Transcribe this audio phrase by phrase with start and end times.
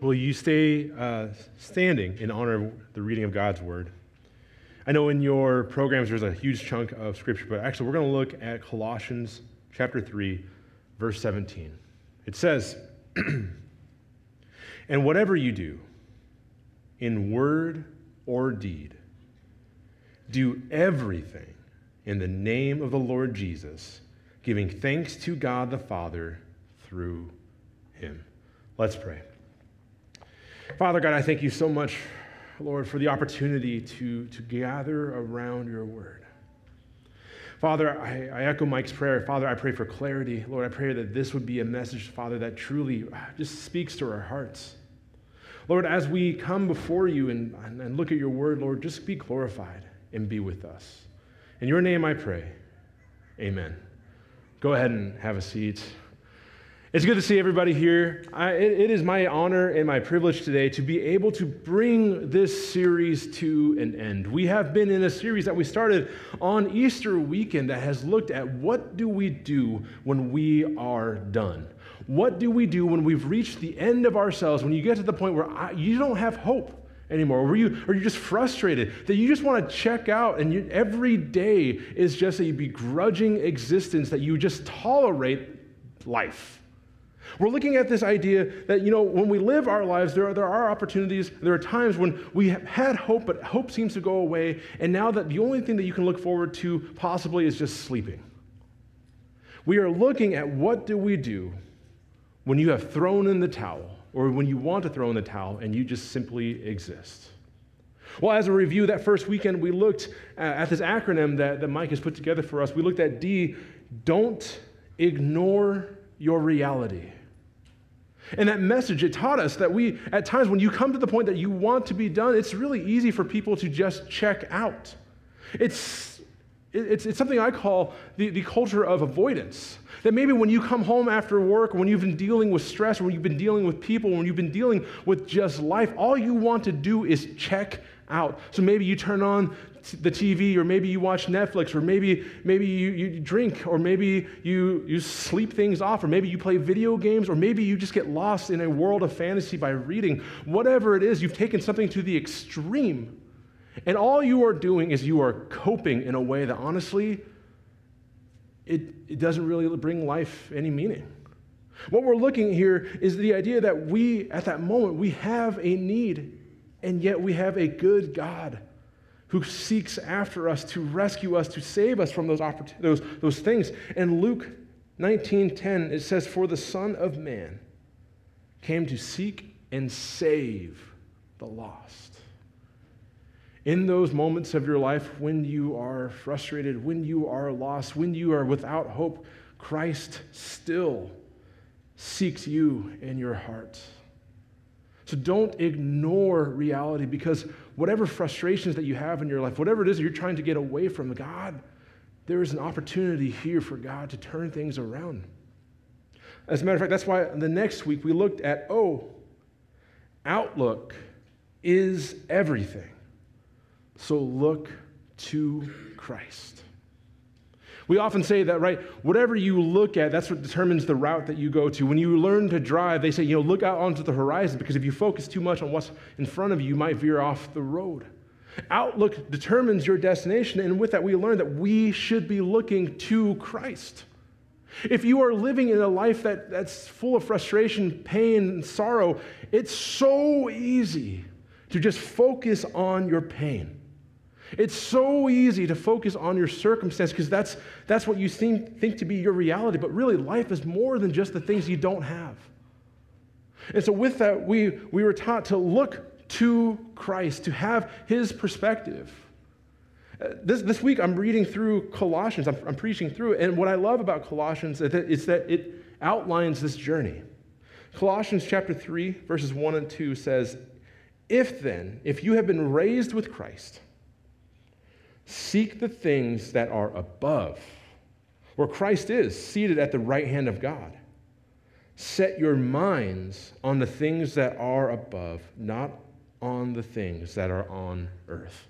[0.00, 1.28] will you stay uh,
[1.58, 3.90] standing in honor of the reading of God's word?
[4.86, 8.10] I know in your programs there's a huge chunk of scripture, but actually we're going
[8.10, 9.42] to look at Colossians
[9.72, 10.44] chapter 3,
[10.98, 11.76] verse 17.
[12.26, 12.76] It says,
[14.88, 15.78] And whatever you do,
[17.00, 17.84] in word
[18.26, 18.94] or deed,
[20.30, 21.54] do everything
[22.06, 24.00] in the name of the Lord Jesus,
[24.42, 26.40] giving thanks to God the Father
[26.86, 27.30] through
[27.92, 28.24] him.
[28.78, 29.20] Let's pray.
[30.76, 31.96] Father God, I thank you so much,
[32.60, 36.24] Lord, for the opportunity to, to gather around your word.
[37.60, 39.24] Father, I, I, echo Mike's prayer.
[39.26, 40.44] Father, I pray for clarity.
[40.46, 43.96] Lord, I pray that this would be a message, Father, that truly uh, just speaks
[43.96, 44.76] to our hearts.
[45.66, 49.16] Lord, as we come before you and, and look at your word, Lord, just be
[49.16, 51.00] glorified and be with us.
[51.60, 52.44] In your name I pray.
[53.40, 53.76] Amen.
[54.60, 55.82] Go ahead and have a seat.
[56.90, 58.24] It's good to see everybody here.
[58.32, 62.30] I, it, it is my honor and my privilege today to be able to bring
[62.30, 64.26] this series to an end.
[64.26, 68.30] We have been in a series that we started on Easter weekend that has looked
[68.30, 71.68] at what do we do when we are done?
[72.06, 75.02] What do we do when we've reached the end of ourselves, when you get to
[75.02, 76.74] the point where I, you don't have hope?
[77.10, 77.40] anymore?
[77.40, 80.68] Or, you, or you're just frustrated that you just want to check out and you,
[80.70, 85.48] every day is just a begrudging existence that you just tolerate
[86.06, 86.62] life.
[87.38, 90.34] We're looking at this idea that, you know, when we live our lives, there are,
[90.34, 94.00] there are opportunities, there are times when we have had hope, but hope seems to
[94.00, 97.46] go away, and now that the only thing that you can look forward to possibly
[97.46, 98.22] is just sleeping.
[99.66, 101.52] We are looking at what do we do
[102.44, 105.22] when you have thrown in the towel, or when you want to throw in the
[105.22, 107.28] towel and you just simply exist.
[108.22, 111.90] Well, as a review, that first weekend we looked at this acronym that, that Mike
[111.90, 112.74] has put together for us.
[112.74, 113.54] We looked at D,
[114.04, 114.60] don't
[114.96, 117.12] ignore your reality.
[118.36, 121.06] And that message, it taught us that we, at times, when you come to the
[121.06, 124.46] point that you want to be done, it's really easy for people to just check
[124.50, 124.94] out.
[125.54, 126.20] It's,
[126.72, 129.78] it's, it's something I call the, the culture of avoidance.
[130.02, 133.12] That maybe when you come home after work, when you've been dealing with stress, when
[133.12, 136.64] you've been dealing with people, when you've been dealing with just life, all you want
[136.64, 138.38] to do is check out.
[138.50, 139.56] So maybe you turn on
[139.92, 144.26] the TV, or maybe you watch Netflix, or maybe, maybe you, you drink, or maybe
[144.42, 147.92] you, you sleep things off, or maybe you play video games, or maybe you just
[147.92, 150.22] get lost in a world of fantasy by reading.
[150.44, 153.20] Whatever it is, you've taken something to the extreme.
[153.86, 157.20] And all you are doing is you are coping in a way that honestly,
[158.66, 161.06] it, it doesn't really bring life any meaning.
[161.90, 165.76] What we're looking here is the idea that we, at that moment, we have a
[165.76, 166.38] need,
[166.82, 168.60] and yet we have a good God
[169.28, 172.40] who seeks after us to rescue us, to save us from those,
[172.80, 173.72] those, those things.
[173.96, 174.48] And Luke
[174.98, 177.60] 19:10, it says, For the Son of Man
[178.62, 180.92] came to seek and save
[181.38, 182.18] the lost.
[183.64, 188.14] In those moments of your life when you are frustrated, when you are lost, when
[188.14, 189.26] you are without hope,
[189.58, 191.10] Christ still
[191.96, 193.78] seeks you in your heart.
[195.04, 197.46] So don't ignore reality because
[197.78, 200.56] whatever frustrations that you have in your life, whatever it is you're trying to get
[200.56, 201.62] away from, God,
[202.26, 205.22] there is an opportunity here for God to turn things around.
[206.48, 209.04] As a matter of fact, that's why the next week we looked at oh,
[210.26, 210.96] outlook
[211.62, 212.90] is everything.
[213.94, 214.72] So look
[215.18, 216.64] to Christ.
[217.88, 218.80] We often say that, right?
[219.02, 221.86] Whatever you look at, that's what determines the route that you go to.
[221.86, 224.76] When you learn to drive, they say, you know, look out onto the horizon because
[224.76, 227.52] if you focus too much on what's in front of you, you might veer off
[227.54, 228.04] the road.
[228.70, 233.36] Outlook determines your destination, and with that, we learn that we should be looking to
[233.36, 234.04] Christ.
[234.84, 239.20] If you are living in a life that, that's full of frustration, pain, and sorrow,
[239.50, 241.24] it's so easy
[241.70, 243.77] to just focus on your pain.
[244.56, 248.98] It's so easy to focus on your circumstance because that's, that's what you seem, think
[248.98, 249.78] to be your reality.
[249.78, 252.36] But really, life is more than just the things you don't have.
[253.74, 258.32] And so, with that, we, we were taught to look to Christ, to have his
[258.32, 259.12] perspective.
[260.20, 263.40] Uh, this, this week, I'm reading through Colossians, I'm, I'm preaching through it.
[263.40, 267.22] And what I love about Colossians is that, it outlines this journey.
[267.94, 270.56] Colossians chapter 3, verses 1 and 2 says,
[271.28, 273.80] If then, if you have been raised with Christ,
[275.30, 277.60] Seek the things that are above,
[278.56, 280.96] where Christ is, seated at the right hand of God.
[281.96, 285.90] Set your minds on the things that are above, not
[286.40, 288.68] on the things that are on earth.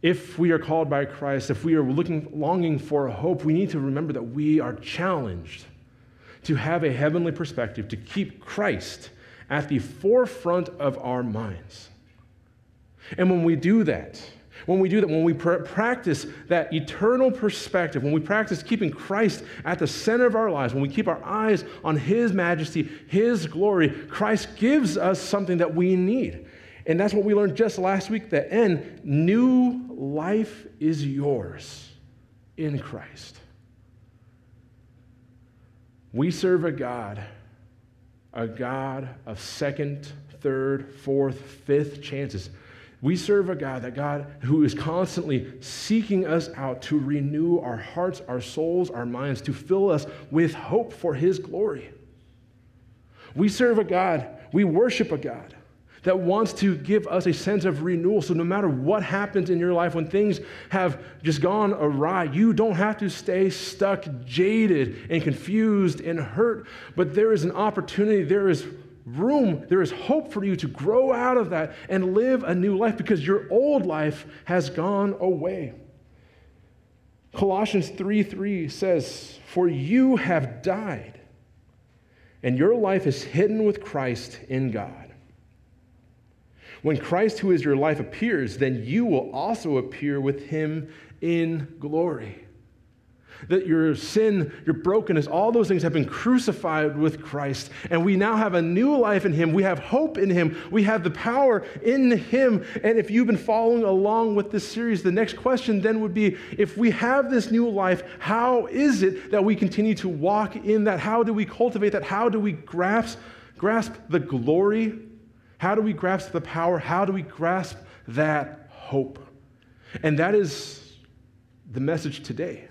[0.00, 3.68] If we are called by Christ, if we are looking, longing for hope, we need
[3.70, 5.66] to remember that we are challenged
[6.44, 9.10] to have a heavenly perspective, to keep Christ
[9.50, 11.90] at the forefront of our minds.
[13.18, 14.18] And when we do that,
[14.66, 18.90] when we do that, when we pr- practice that eternal perspective, when we practice keeping
[18.90, 22.88] Christ at the center of our lives, when we keep our eyes on His majesty,
[23.08, 26.46] His glory, Christ gives us something that we need.
[26.86, 29.00] And that's what we learned just last week the N.
[29.04, 31.88] New life is yours
[32.56, 33.38] in Christ.
[36.12, 37.22] We serve a God,
[38.32, 40.10] a God of second,
[40.40, 42.50] third, fourth, fifth chances.
[43.02, 47.78] We serve a God, that God who is constantly seeking us out to renew our
[47.78, 51.90] hearts, our souls, our minds, to fill us with hope for His glory.
[53.34, 55.54] We serve a God, we worship a God
[56.02, 58.22] that wants to give us a sense of renewal.
[58.22, 62.52] So, no matter what happens in your life, when things have just gone awry, you
[62.52, 66.66] don't have to stay stuck, jaded, and confused and hurt.
[66.96, 68.64] But there is an opportunity, there is
[69.16, 72.76] room, there is hope for you to grow out of that and live a new
[72.76, 75.74] life because your old life has gone away.
[77.34, 81.20] Colossians 3 3 says, For you have died,
[82.42, 85.14] and your life is hidden with Christ in God.
[86.82, 91.76] When Christ, who is your life, appears, then you will also appear with him in
[91.78, 92.46] glory.
[93.48, 97.70] That your sin, your brokenness, all those things have been crucified with Christ.
[97.90, 99.52] And we now have a new life in Him.
[99.52, 100.56] We have hope in Him.
[100.70, 102.64] We have the power in Him.
[102.82, 106.36] And if you've been following along with this series, the next question then would be
[106.56, 110.84] if we have this new life, how is it that we continue to walk in
[110.84, 111.00] that?
[111.00, 112.02] How do we cultivate that?
[112.02, 113.18] How do we grasp,
[113.56, 114.98] grasp the glory
[115.60, 116.78] how do we grasp the power?
[116.78, 117.76] How do we grasp
[118.08, 119.18] that hope?
[120.02, 120.96] And that is
[121.70, 122.69] the message today.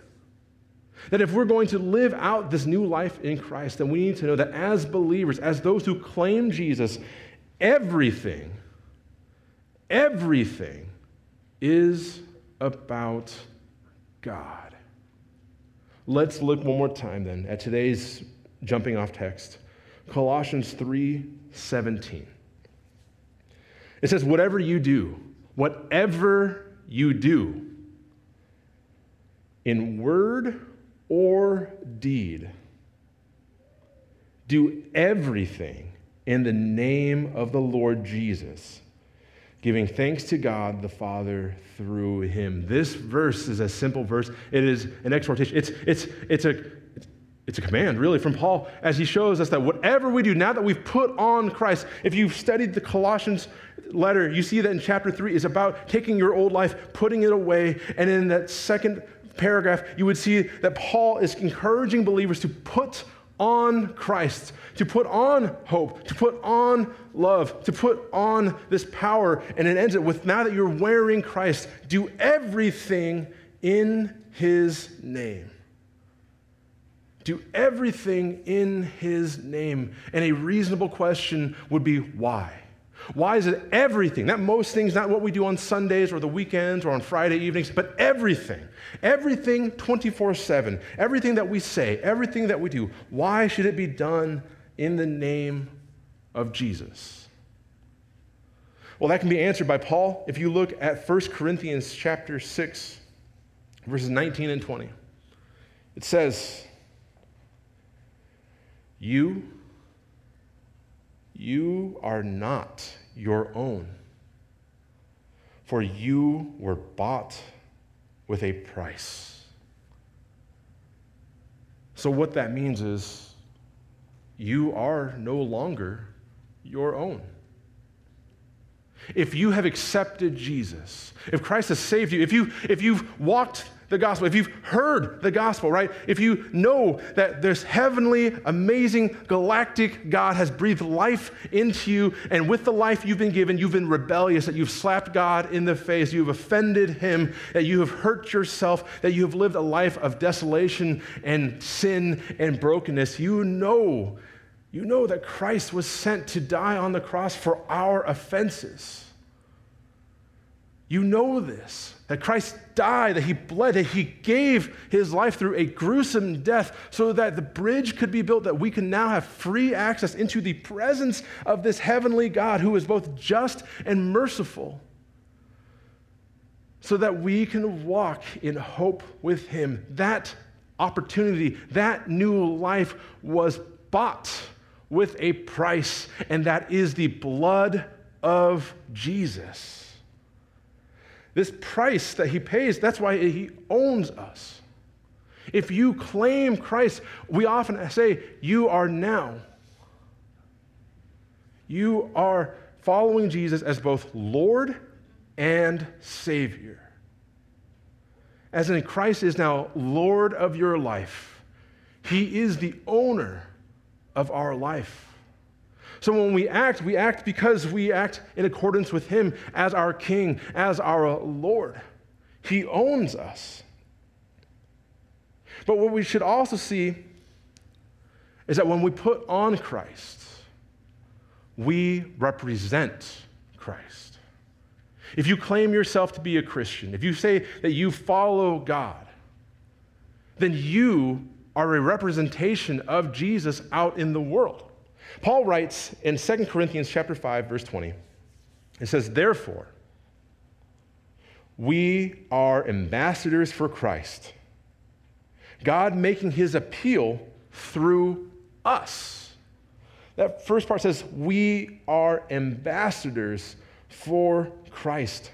[1.10, 4.18] That if we're going to live out this new life in Christ, then we need
[4.18, 7.00] to know that as believers, as those who claim Jesus,
[7.60, 8.52] everything,
[9.90, 10.90] everything
[11.62, 12.22] is
[12.60, 13.34] about
[14.22, 14.76] God.
[16.08, 18.24] Let's look one more time then at today's
[18.64, 19.60] jumping off text
[20.10, 22.28] Colossians 3 17.
[24.02, 25.20] It says, whatever you do,
[25.56, 27.66] whatever you do,
[29.66, 30.66] in word
[31.10, 32.50] or deed,
[34.48, 35.92] do everything
[36.26, 38.82] in the name of the Lord Jesus,
[39.62, 42.68] giving thanks to God the Father through him.
[42.68, 44.30] This verse is a simple verse.
[44.52, 45.58] It is an exhortation.
[45.58, 46.64] It's, it's, it's a
[47.50, 50.54] it's a command, really, from Paul as he shows us that whatever we do, now
[50.54, 53.48] that we've put on Christ, if you've studied the Colossians
[53.92, 57.32] letter, you see that in chapter 3 is about taking your old life, putting it
[57.32, 57.80] away.
[57.98, 59.02] And in that second
[59.40, 63.04] paragraph, you would see that Paul is encouraging believers to put
[63.40, 69.42] on Christ, to put on hope, to put on love, to put on this power.
[69.58, 73.28] And it ends it with now that you're wearing Christ, do everything
[73.62, 75.50] in his name.
[77.24, 79.96] Do everything in his name.
[80.14, 82.52] And a reasonable question would be why?
[83.14, 84.26] Why is it everything?
[84.26, 87.38] Not most things, not what we do on Sundays or the weekends or on Friday
[87.38, 88.62] evenings, but everything.
[89.02, 90.80] Everything 24 7.
[90.98, 92.90] Everything that we say, everything that we do.
[93.10, 94.44] Why should it be done
[94.78, 95.70] in the name
[96.36, 97.28] of Jesus?
[99.00, 103.00] Well, that can be answered by Paul if you look at 1 Corinthians chapter 6,
[103.88, 104.90] verses 19 and 20.
[105.96, 106.66] It says,
[109.00, 109.44] You
[111.40, 113.88] you are not your own,
[115.64, 117.40] for you were bought
[118.28, 119.46] with a price.
[121.96, 123.34] So, what that means is
[124.38, 126.10] you are no longer
[126.62, 127.22] your own.
[129.16, 133.64] If you have accepted Jesus, if Christ has saved you, if, you, if you've walked
[133.90, 135.92] the gospel, if you've heard the gospel, right?
[136.08, 142.48] If you know that this heavenly, amazing, galactic God has breathed life into you, and
[142.48, 145.76] with the life you've been given, you've been rebellious, that you've slapped God in the
[145.76, 149.98] face, you've offended Him, that you have hurt yourself, that you have lived a life
[149.98, 154.20] of desolation and sin and brokenness, you know,
[154.72, 159.09] you know that Christ was sent to die on the cross for our offenses.
[160.90, 165.56] You know this that Christ died, that he bled, that he gave his life through
[165.56, 169.26] a gruesome death so that the bridge could be built, that we can now have
[169.26, 174.82] free access into the presence of this heavenly God who is both just and merciful,
[176.82, 179.86] so that we can walk in hope with him.
[179.92, 180.34] That
[180.80, 183.60] opportunity, that new life was
[183.92, 184.32] bought
[184.90, 187.86] with a price, and that is the blood
[188.24, 189.89] of Jesus.
[191.40, 194.62] This price that he pays, that's why he owns us.
[195.54, 199.36] If you claim Christ, we often say, You are now.
[201.66, 204.76] You are following Jesus as both Lord
[205.38, 206.92] and Savior.
[208.52, 211.42] As in, Christ is now Lord of your life,
[212.04, 213.48] He is the owner
[214.14, 215.09] of our life.
[216.02, 219.94] So when we act, we act because we act in accordance with Him as our
[219.94, 221.80] King, as our Lord.
[222.44, 223.64] He owns us.
[225.66, 226.96] But what we should also see
[228.48, 230.24] is that when we put on Christ,
[231.58, 233.22] we represent
[233.58, 234.18] Christ.
[235.18, 239.06] If you claim yourself to be a Christian, if you say that you follow God,
[240.38, 244.69] then you are a representation of Jesus out in the world.
[245.22, 247.94] Paul writes in 2 Corinthians chapter 5 verse 20.
[248.80, 249.68] It says, "Therefore,
[251.58, 254.34] we are ambassadors for Christ,
[255.64, 257.20] God making his appeal
[257.52, 258.32] through
[258.64, 259.36] us."
[260.16, 263.56] That first part says, "We are ambassadors
[263.88, 265.32] for Christ."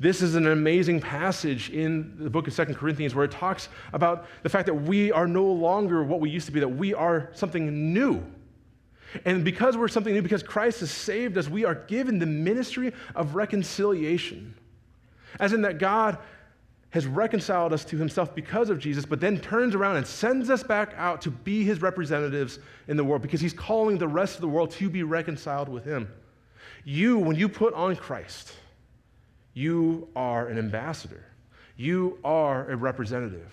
[0.00, 4.26] This is an amazing passage in the book of Second Corinthians where it talks about
[4.44, 7.30] the fact that we are no longer what we used to be, that we are
[7.32, 8.22] something new.
[9.24, 12.92] And because we're something new, because Christ has saved us, we are given the ministry
[13.14, 14.54] of reconciliation.
[15.40, 16.18] As in that God
[16.90, 20.62] has reconciled us to himself because of Jesus, but then turns around and sends us
[20.62, 24.40] back out to be his representatives in the world because he's calling the rest of
[24.40, 26.10] the world to be reconciled with him.
[26.84, 28.52] You, when you put on Christ,
[29.52, 31.24] you are an ambassador,
[31.76, 33.52] you are a representative.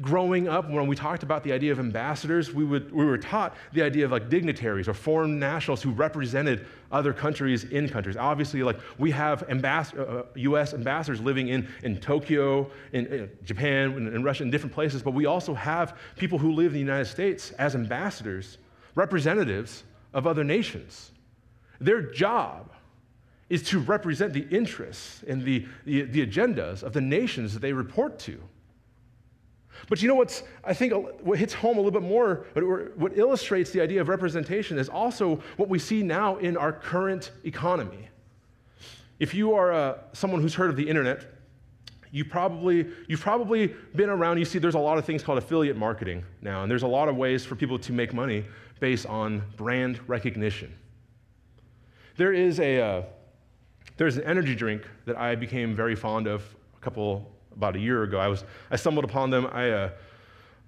[0.00, 3.56] Growing up, when we talked about the idea of ambassadors, we, would, we were taught
[3.72, 8.16] the idea of like dignitaries or foreign nationals who represented other countries in countries.
[8.16, 10.72] Obviously, like we have uh, U.S.
[10.72, 15.02] Uh, ambassadors living in, in Tokyo, in, in Japan, in, in Russia, in different places,
[15.02, 18.58] but we also have people who live in the United States as ambassadors,
[18.94, 21.10] representatives of other nations.
[21.80, 22.70] Their job
[23.48, 27.72] is to represent the interests and the, the, the, agendas of the nations that they
[27.72, 28.42] report to.
[29.88, 32.46] But you know what's, I think, what hits home a little bit more,
[32.96, 37.30] what illustrates the idea of representation is also what we see now in our current
[37.44, 38.08] economy.
[39.20, 41.24] If you are uh, someone who's heard of the internet,
[42.10, 45.76] you probably, you've probably been around, you see there's a lot of things called affiliate
[45.76, 48.44] marketing now, and there's a lot of ways for people to make money
[48.80, 50.74] based on brand recognition.
[52.16, 53.02] There is a, uh,
[53.96, 56.42] there's an energy drink that I became very fond of
[56.76, 58.18] a couple, about a year ago.
[58.18, 59.46] I, was, I stumbled upon them.
[59.46, 59.90] I, uh,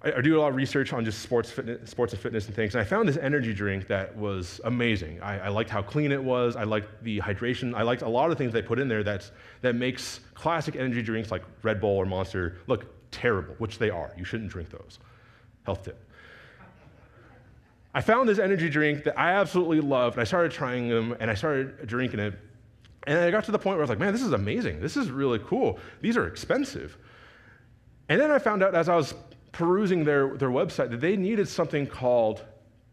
[0.01, 2.55] I, I, do a lot of research on just sports, fitness, sports and fitness and
[2.55, 5.21] things, and I found this energy drink that was amazing.
[5.21, 6.55] I, I liked how clean it was.
[6.55, 7.75] I liked the hydration.
[7.75, 9.31] I liked a lot of things they put in there that's,
[9.61, 14.11] that makes classic energy drinks like Red Bull or Monster look terrible, which they are.
[14.17, 14.99] You shouldn't drink those.
[15.63, 16.03] Health tip.
[17.93, 21.29] I found this energy drink that I absolutely loved, and I started trying them, and
[21.29, 22.35] I started drinking it.
[23.07, 24.81] And I got to the point where I was like, man, this is amazing.
[24.81, 25.79] This is really cool.
[26.01, 26.97] These are expensive.
[28.09, 29.13] And then I found out as I was
[29.51, 32.43] perusing their, their website that they needed something called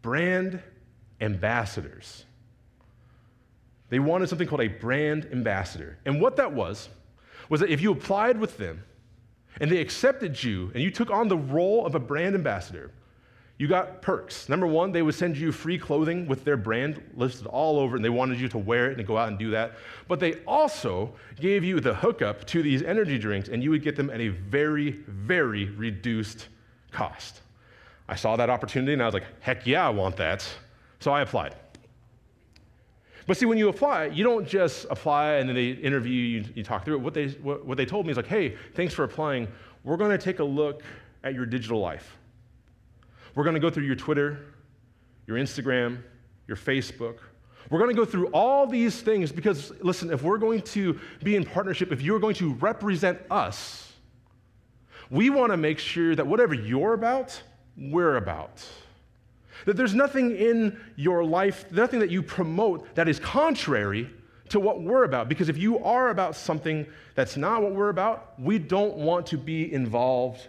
[0.01, 0.61] brand
[1.21, 2.25] ambassadors.
[3.89, 5.97] They wanted something called a brand ambassador.
[6.05, 6.89] And what that was,
[7.49, 8.83] was that if you applied with them
[9.59, 12.91] and they accepted you and you took on the role of a brand ambassador,
[13.57, 14.49] you got perks.
[14.49, 18.05] Number one, they would send you free clothing with their brand listed all over, and
[18.05, 19.73] they wanted you to wear it and go out and do that.
[20.07, 23.95] But they also gave you the hookup to these energy drinks, and you would get
[23.95, 26.49] them at a very, very reduced
[26.91, 27.41] cost.
[28.07, 30.47] I saw that opportunity, and I was like, heck yeah, I want that.
[30.99, 31.55] So I applied.
[33.25, 36.63] But see, when you apply, you don't just apply and then they interview you, you
[36.63, 37.01] talk through it.
[37.01, 39.49] What they, what, what they told me is like, hey, thanks for applying.
[39.83, 40.81] We're going to take a look
[41.25, 42.17] at your digital life.
[43.37, 44.39] We're going to go through your Twitter,
[45.27, 46.01] your Instagram,
[46.47, 47.17] your Facebook.
[47.69, 51.35] We're going to go through all these things because, listen, if we're going to be
[51.35, 53.93] in partnership, if you're going to represent us,
[55.11, 57.39] we want to make sure that whatever you're about,
[57.77, 58.67] we're about.
[59.65, 64.09] That there's nothing in your life, nothing that you promote that is contrary
[64.49, 65.29] to what we're about.
[65.29, 69.37] Because if you are about something that's not what we're about, we don't want to
[69.37, 70.41] be involved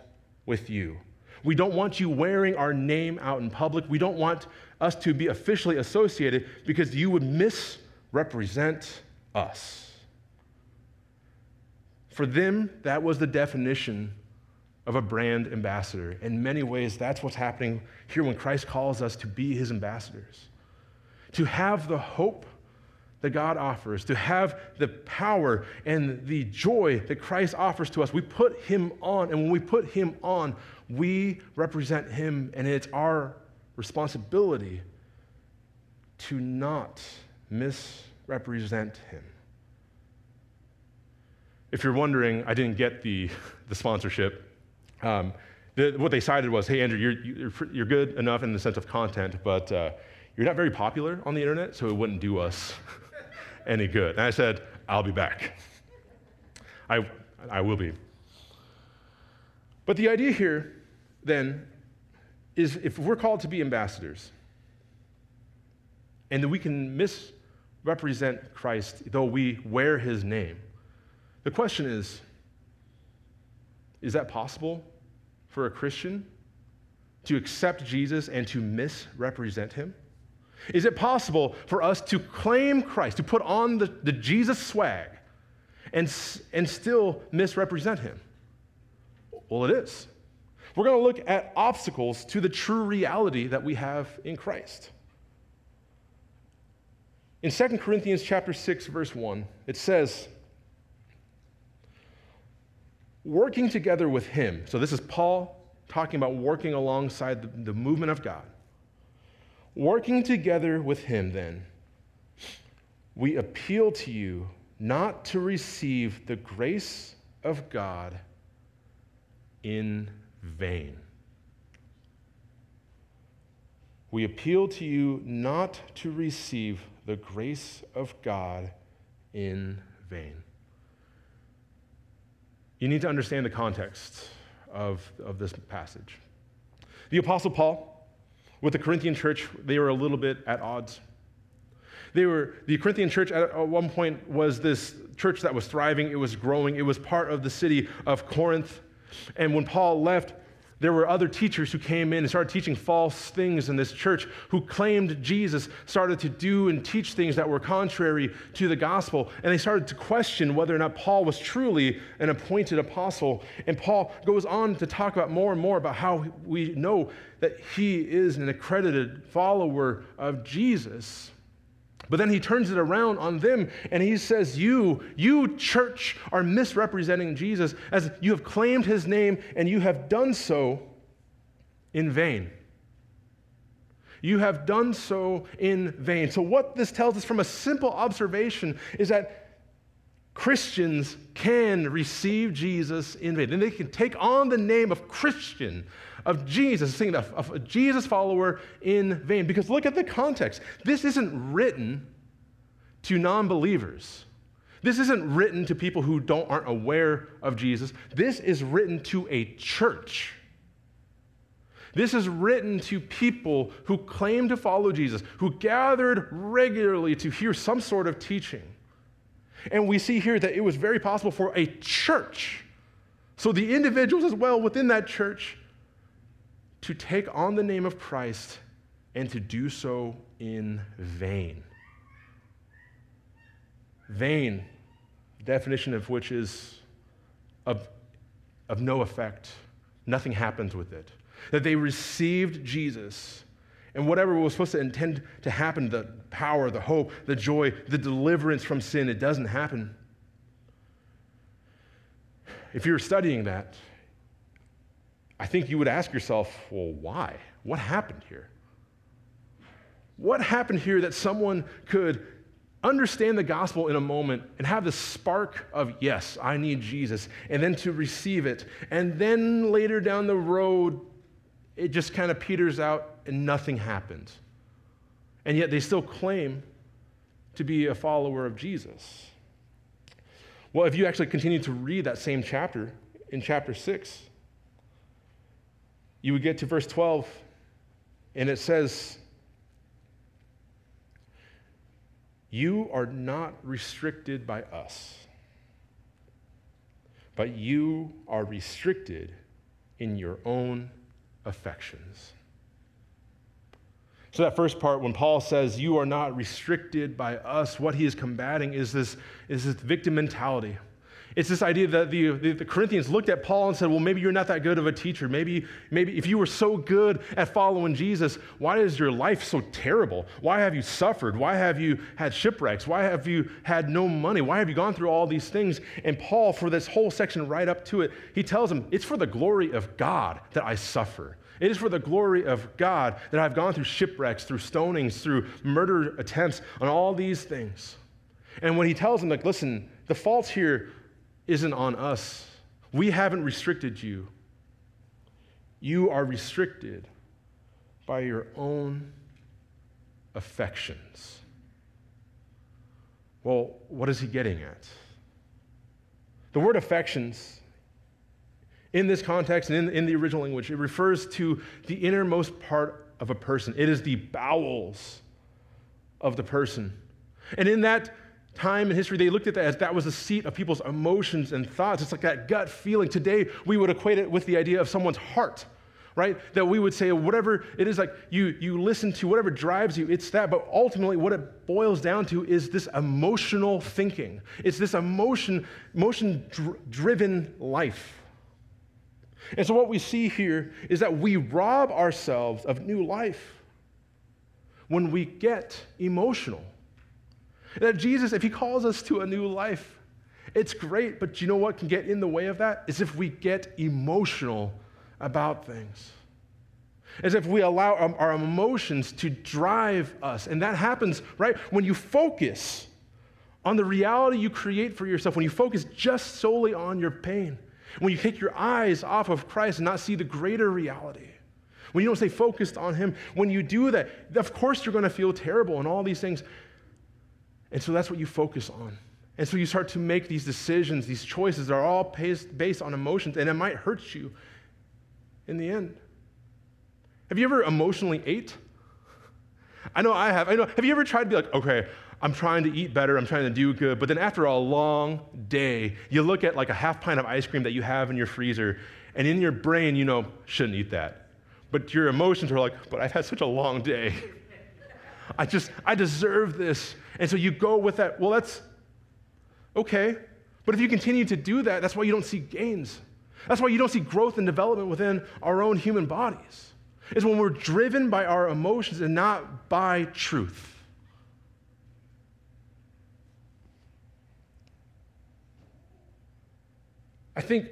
[0.47, 0.97] with you.
[1.45, 3.85] We don't want you wearing our name out in public.
[3.89, 4.47] We don't want
[4.81, 9.03] us to be officially associated because you would misrepresent
[9.35, 9.93] us.
[12.11, 14.13] For them, that was the definition
[14.87, 16.17] of a brand ambassador.
[16.23, 20.49] In many ways, that's what's happening here when Christ calls us to be his ambassadors,
[21.33, 22.47] to have the hope
[23.21, 28.13] that God offers, to have the power and the joy that Christ offers to us.
[28.13, 30.55] We put him on, and when we put him on,
[30.91, 33.37] we represent him, and it's our
[33.77, 34.81] responsibility
[36.19, 37.03] to not
[37.51, 39.23] misrepresent him.
[41.71, 43.29] If you're wondering, I didn't get the,
[43.69, 44.51] the sponsorship.
[45.03, 45.35] Um,
[45.75, 48.77] the, what they cited was, hey, Andrew, you're, you're, you're, good enough in the sense
[48.77, 49.91] of content, but uh,
[50.37, 52.73] you're not very popular on the internet, so it wouldn't do us
[53.67, 54.13] any good.
[54.13, 55.59] And I said, I'll be back.
[56.89, 57.07] I,
[57.51, 57.93] I will be.
[59.85, 60.78] But the idea here,
[61.25, 61.67] then,
[62.57, 64.33] is if we're called to be ambassadors,
[66.31, 70.59] and that we can misrepresent Christ though we wear his name,
[71.45, 72.21] the question is
[74.01, 74.85] is that possible
[75.49, 76.25] for a Christian
[77.25, 79.95] to accept Jesus and to misrepresent him?
[80.75, 85.09] Is it possible for us to claim Christ, to put on the, the Jesus swag,
[85.93, 86.13] and,
[86.53, 88.21] and still misrepresent him?
[89.49, 90.07] Well, it is.
[90.77, 94.91] We're going to look at obstacles to the true reality that we have in Christ.
[97.43, 100.29] In 2 Corinthians chapter 6 verse 1, it says,
[103.25, 104.65] working together with him.
[104.67, 105.55] So this is Paul
[105.89, 108.45] talking about working alongside the, the movement of God.
[109.75, 111.65] Working together with him, then,
[113.15, 114.49] we appeal to you
[114.81, 118.19] not to receive the grace of God
[119.63, 120.11] in
[120.43, 120.99] vain.
[124.11, 128.71] We appeal to you not to receive the grace of God
[129.35, 130.43] in vain.
[132.79, 134.29] You need to understand the context
[134.73, 136.19] of, of this passage.
[137.11, 138.07] The Apostle Paul
[138.61, 141.01] with the Corinthian church, they were a little bit at odds.
[142.15, 146.19] They were, the Corinthian church at, one point was this church that was thriving, it
[146.19, 148.81] was growing, it was part of the city of Corinth.
[149.37, 150.35] And when Paul left,
[150.81, 154.29] there were other teachers who came in and started teaching false things in this church
[154.49, 159.31] who claimed Jesus, started to do and teach things that were contrary to the gospel.
[159.43, 163.43] And they started to question whether or not Paul was truly an appointed apostle.
[163.67, 167.59] And Paul goes on to talk about more and more about how we know that
[167.75, 171.33] he is an accredited follower of Jesus.
[172.11, 176.43] But then he turns it around on them and he says, You, you church, are
[176.43, 180.81] misrepresenting Jesus as you have claimed his name and you have done so
[181.93, 182.51] in vain.
[184.21, 186.31] You have done so in vain.
[186.31, 189.49] So, what this tells us from a simple observation is that
[190.35, 193.53] Christians can receive Jesus in vain.
[193.53, 195.85] And they can take on the name of Christian
[196.29, 199.47] of Jesus, saying of, of a Jesus follower in vain.
[199.47, 200.61] Because look at the context.
[200.85, 202.07] This isn't written
[203.05, 204.27] to non believers.
[204.83, 207.95] This isn't written to people who don't, aren't aware of Jesus.
[208.15, 210.35] This is written to a church.
[211.95, 217.55] This is written to people who claim to follow Jesus, who gathered regularly to hear
[217.55, 218.63] some sort of teaching.
[219.73, 222.65] And we see here that it was very possible for a church,
[223.39, 225.57] so the individuals as well within that church,
[226.83, 228.59] to take on the name of Christ
[229.15, 231.63] and to do so in vain.
[234.09, 234.65] Vain,
[235.45, 236.79] definition of which is
[237.67, 237.89] of,
[238.69, 239.51] of no effect.
[240.07, 241.11] Nothing happens with it.
[241.51, 243.45] That they received Jesus,
[243.95, 247.99] and whatever was supposed to intend to happen the power, the hope, the joy, the
[247.99, 249.95] deliverance from sin it doesn't happen.
[252.75, 253.75] If you're studying that,
[255.41, 257.37] I think you would ask yourself, well, why?
[257.63, 258.49] What happened here?
[260.17, 262.27] What happened here that someone could
[262.83, 267.29] understand the gospel in a moment and have the spark of, yes, I need Jesus,
[267.51, 268.67] and then to receive it.
[268.91, 271.01] And then later down the road,
[271.77, 274.37] it just kind of peters out and nothing happens.
[275.45, 276.63] And yet they still claim
[277.55, 279.27] to be a follower of Jesus.
[280.73, 282.93] Well, if you actually continue to read that same chapter
[283.31, 284.23] in chapter 6,
[286.21, 287.27] you would get to verse 12,
[288.35, 289.19] and it says,
[292.51, 295.17] You are not restricted by us,
[297.37, 299.33] but you are restricted
[299.99, 300.91] in your own
[301.45, 302.33] affections.
[304.33, 308.05] So, that first part, when Paul says you are not restricted by us, what he
[308.05, 309.17] is combating is this,
[309.49, 310.77] is this victim mentality.
[311.39, 314.21] It's this idea that the, the, the, Corinthians looked at Paul and said, Well, maybe
[314.21, 315.29] you're not that good of a teacher.
[315.29, 319.61] Maybe, maybe if you were so good at following Jesus, why is your life so
[319.71, 320.27] terrible?
[320.41, 321.37] Why have you suffered?
[321.37, 322.89] Why have you had shipwrecks?
[322.89, 324.41] Why have you had no money?
[324.41, 325.81] Why have you gone through all these things?
[326.03, 329.17] And Paul, for this whole section right up to it, he tells them, It's for
[329.17, 331.37] the glory of God that I suffer.
[331.61, 335.47] It is for the glory of God that I've gone through shipwrecks, through stonings, through
[335.63, 337.97] murder attempts, on all these things.
[338.61, 340.91] And when he tells them, like, listen, the fault here
[341.49, 342.47] isn't on us.
[342.93, 344.29] We haven't restricted you.
[345.81, 347.09] You are restricted
[348.07, 349.13] by your own
[350.35, 351.39] affections.
[353.43, 354.87] Well, what is he getting at?
[356.53, 357.61] The word affections,
[358.93, 363.07] in this context and in, in the original language, it refers to the innermost part
[363.21, 363.75] of a person.
[363.77, 365.21] It is the bowels
[366.21, 366.93] of the person.
[367.57, 368.15] And in that
[368.59, 371.53] time in history, they looked at that as that was the seat of people's emotions
[371.53, 372.03] and thoughts.
[372.03, 373.09] It's like that gut feeling.
[373.09, 375.65] Today, we would equate it with the idea of someone's heart,
[376.17, 376.37] right?
[376.55, 380.09] That we would say, whatever it is, like you, you listen to, whatever drives you,
[380.09, 380.51] it's that.
[380.51, 384.41] But ultimately, what it boils down to is this emotional thinking.
[384.65, 386.45] It's this emotion, emotion
[386.91, 388.21] driven life.
[389.57, 393.55] And so, what we see here is that we rob ourselves of new life
[394.89, 396.63] when we get emotional.
[397.81, 399.99] That Jesus, if he calls us to a new life,
[400.55, 402.85] it's great, but you know what can get in the way of that?
[402.87, 404.73] Is if we get emotional
[405.21, 406.13] about things.
[407.23, 410.47] As if we allow our emotions to drive us.
[410.47, 411.57] And that happens, right?
[411.71, 412.87] When you focus
[413.65, 417.59] on the reality you create for yourself, when you focus just solely on your pain,
[417.99, 421.29] when you take your eyes off of Christ and not see the greater reality,
[421.93, 425.05] when you don't stay focused on Him, when you do that, of course you're going
[425.05, 426.43] to feel terrible and all these things.
[427.71, 428.97] And so that's what you focus on.
[429.37, 432.15] And so you start to make these decisions, these choices that are all
[432.57, 434.33] based on emotions, and it might hurt you
[435.47, 435.97] in the end.
[437.29, 438.57] Have you ever emotionally ate?
[439.95, 440.49] I know I have.
[440.49, 440.67] I know.
[440.67, 441.87] Have you ever tried to be like, okay,
[442.21, 445.21] I'm trying to eat better, I'm trying to do good, but then after a long
[445.49, 448.17] day, you look at like a half pint of ice cream that you have in
[448.17, 448.81] your freezer,
[449.15, 451.29] and in your brain, you know, shouldn't eat that.
[451.71, 454.15] But your emotions are like, but I've had such a long day.
[455.37, 456.95] I just, I deserve this.
[457.19, 458.21] And so you go with that.
[458.21, 458.63] Well, that's
[459.77, 460.17] okay.
[460.65, 463.01] But if you continue to do that, that's why you don't see gains.
[463.47, 466.73] That's why you don't see growth and development within our own human bodies.
[467.17, 470.77] Is when we're driven by our emotions and not by truth.
[477.35, 477.69] I think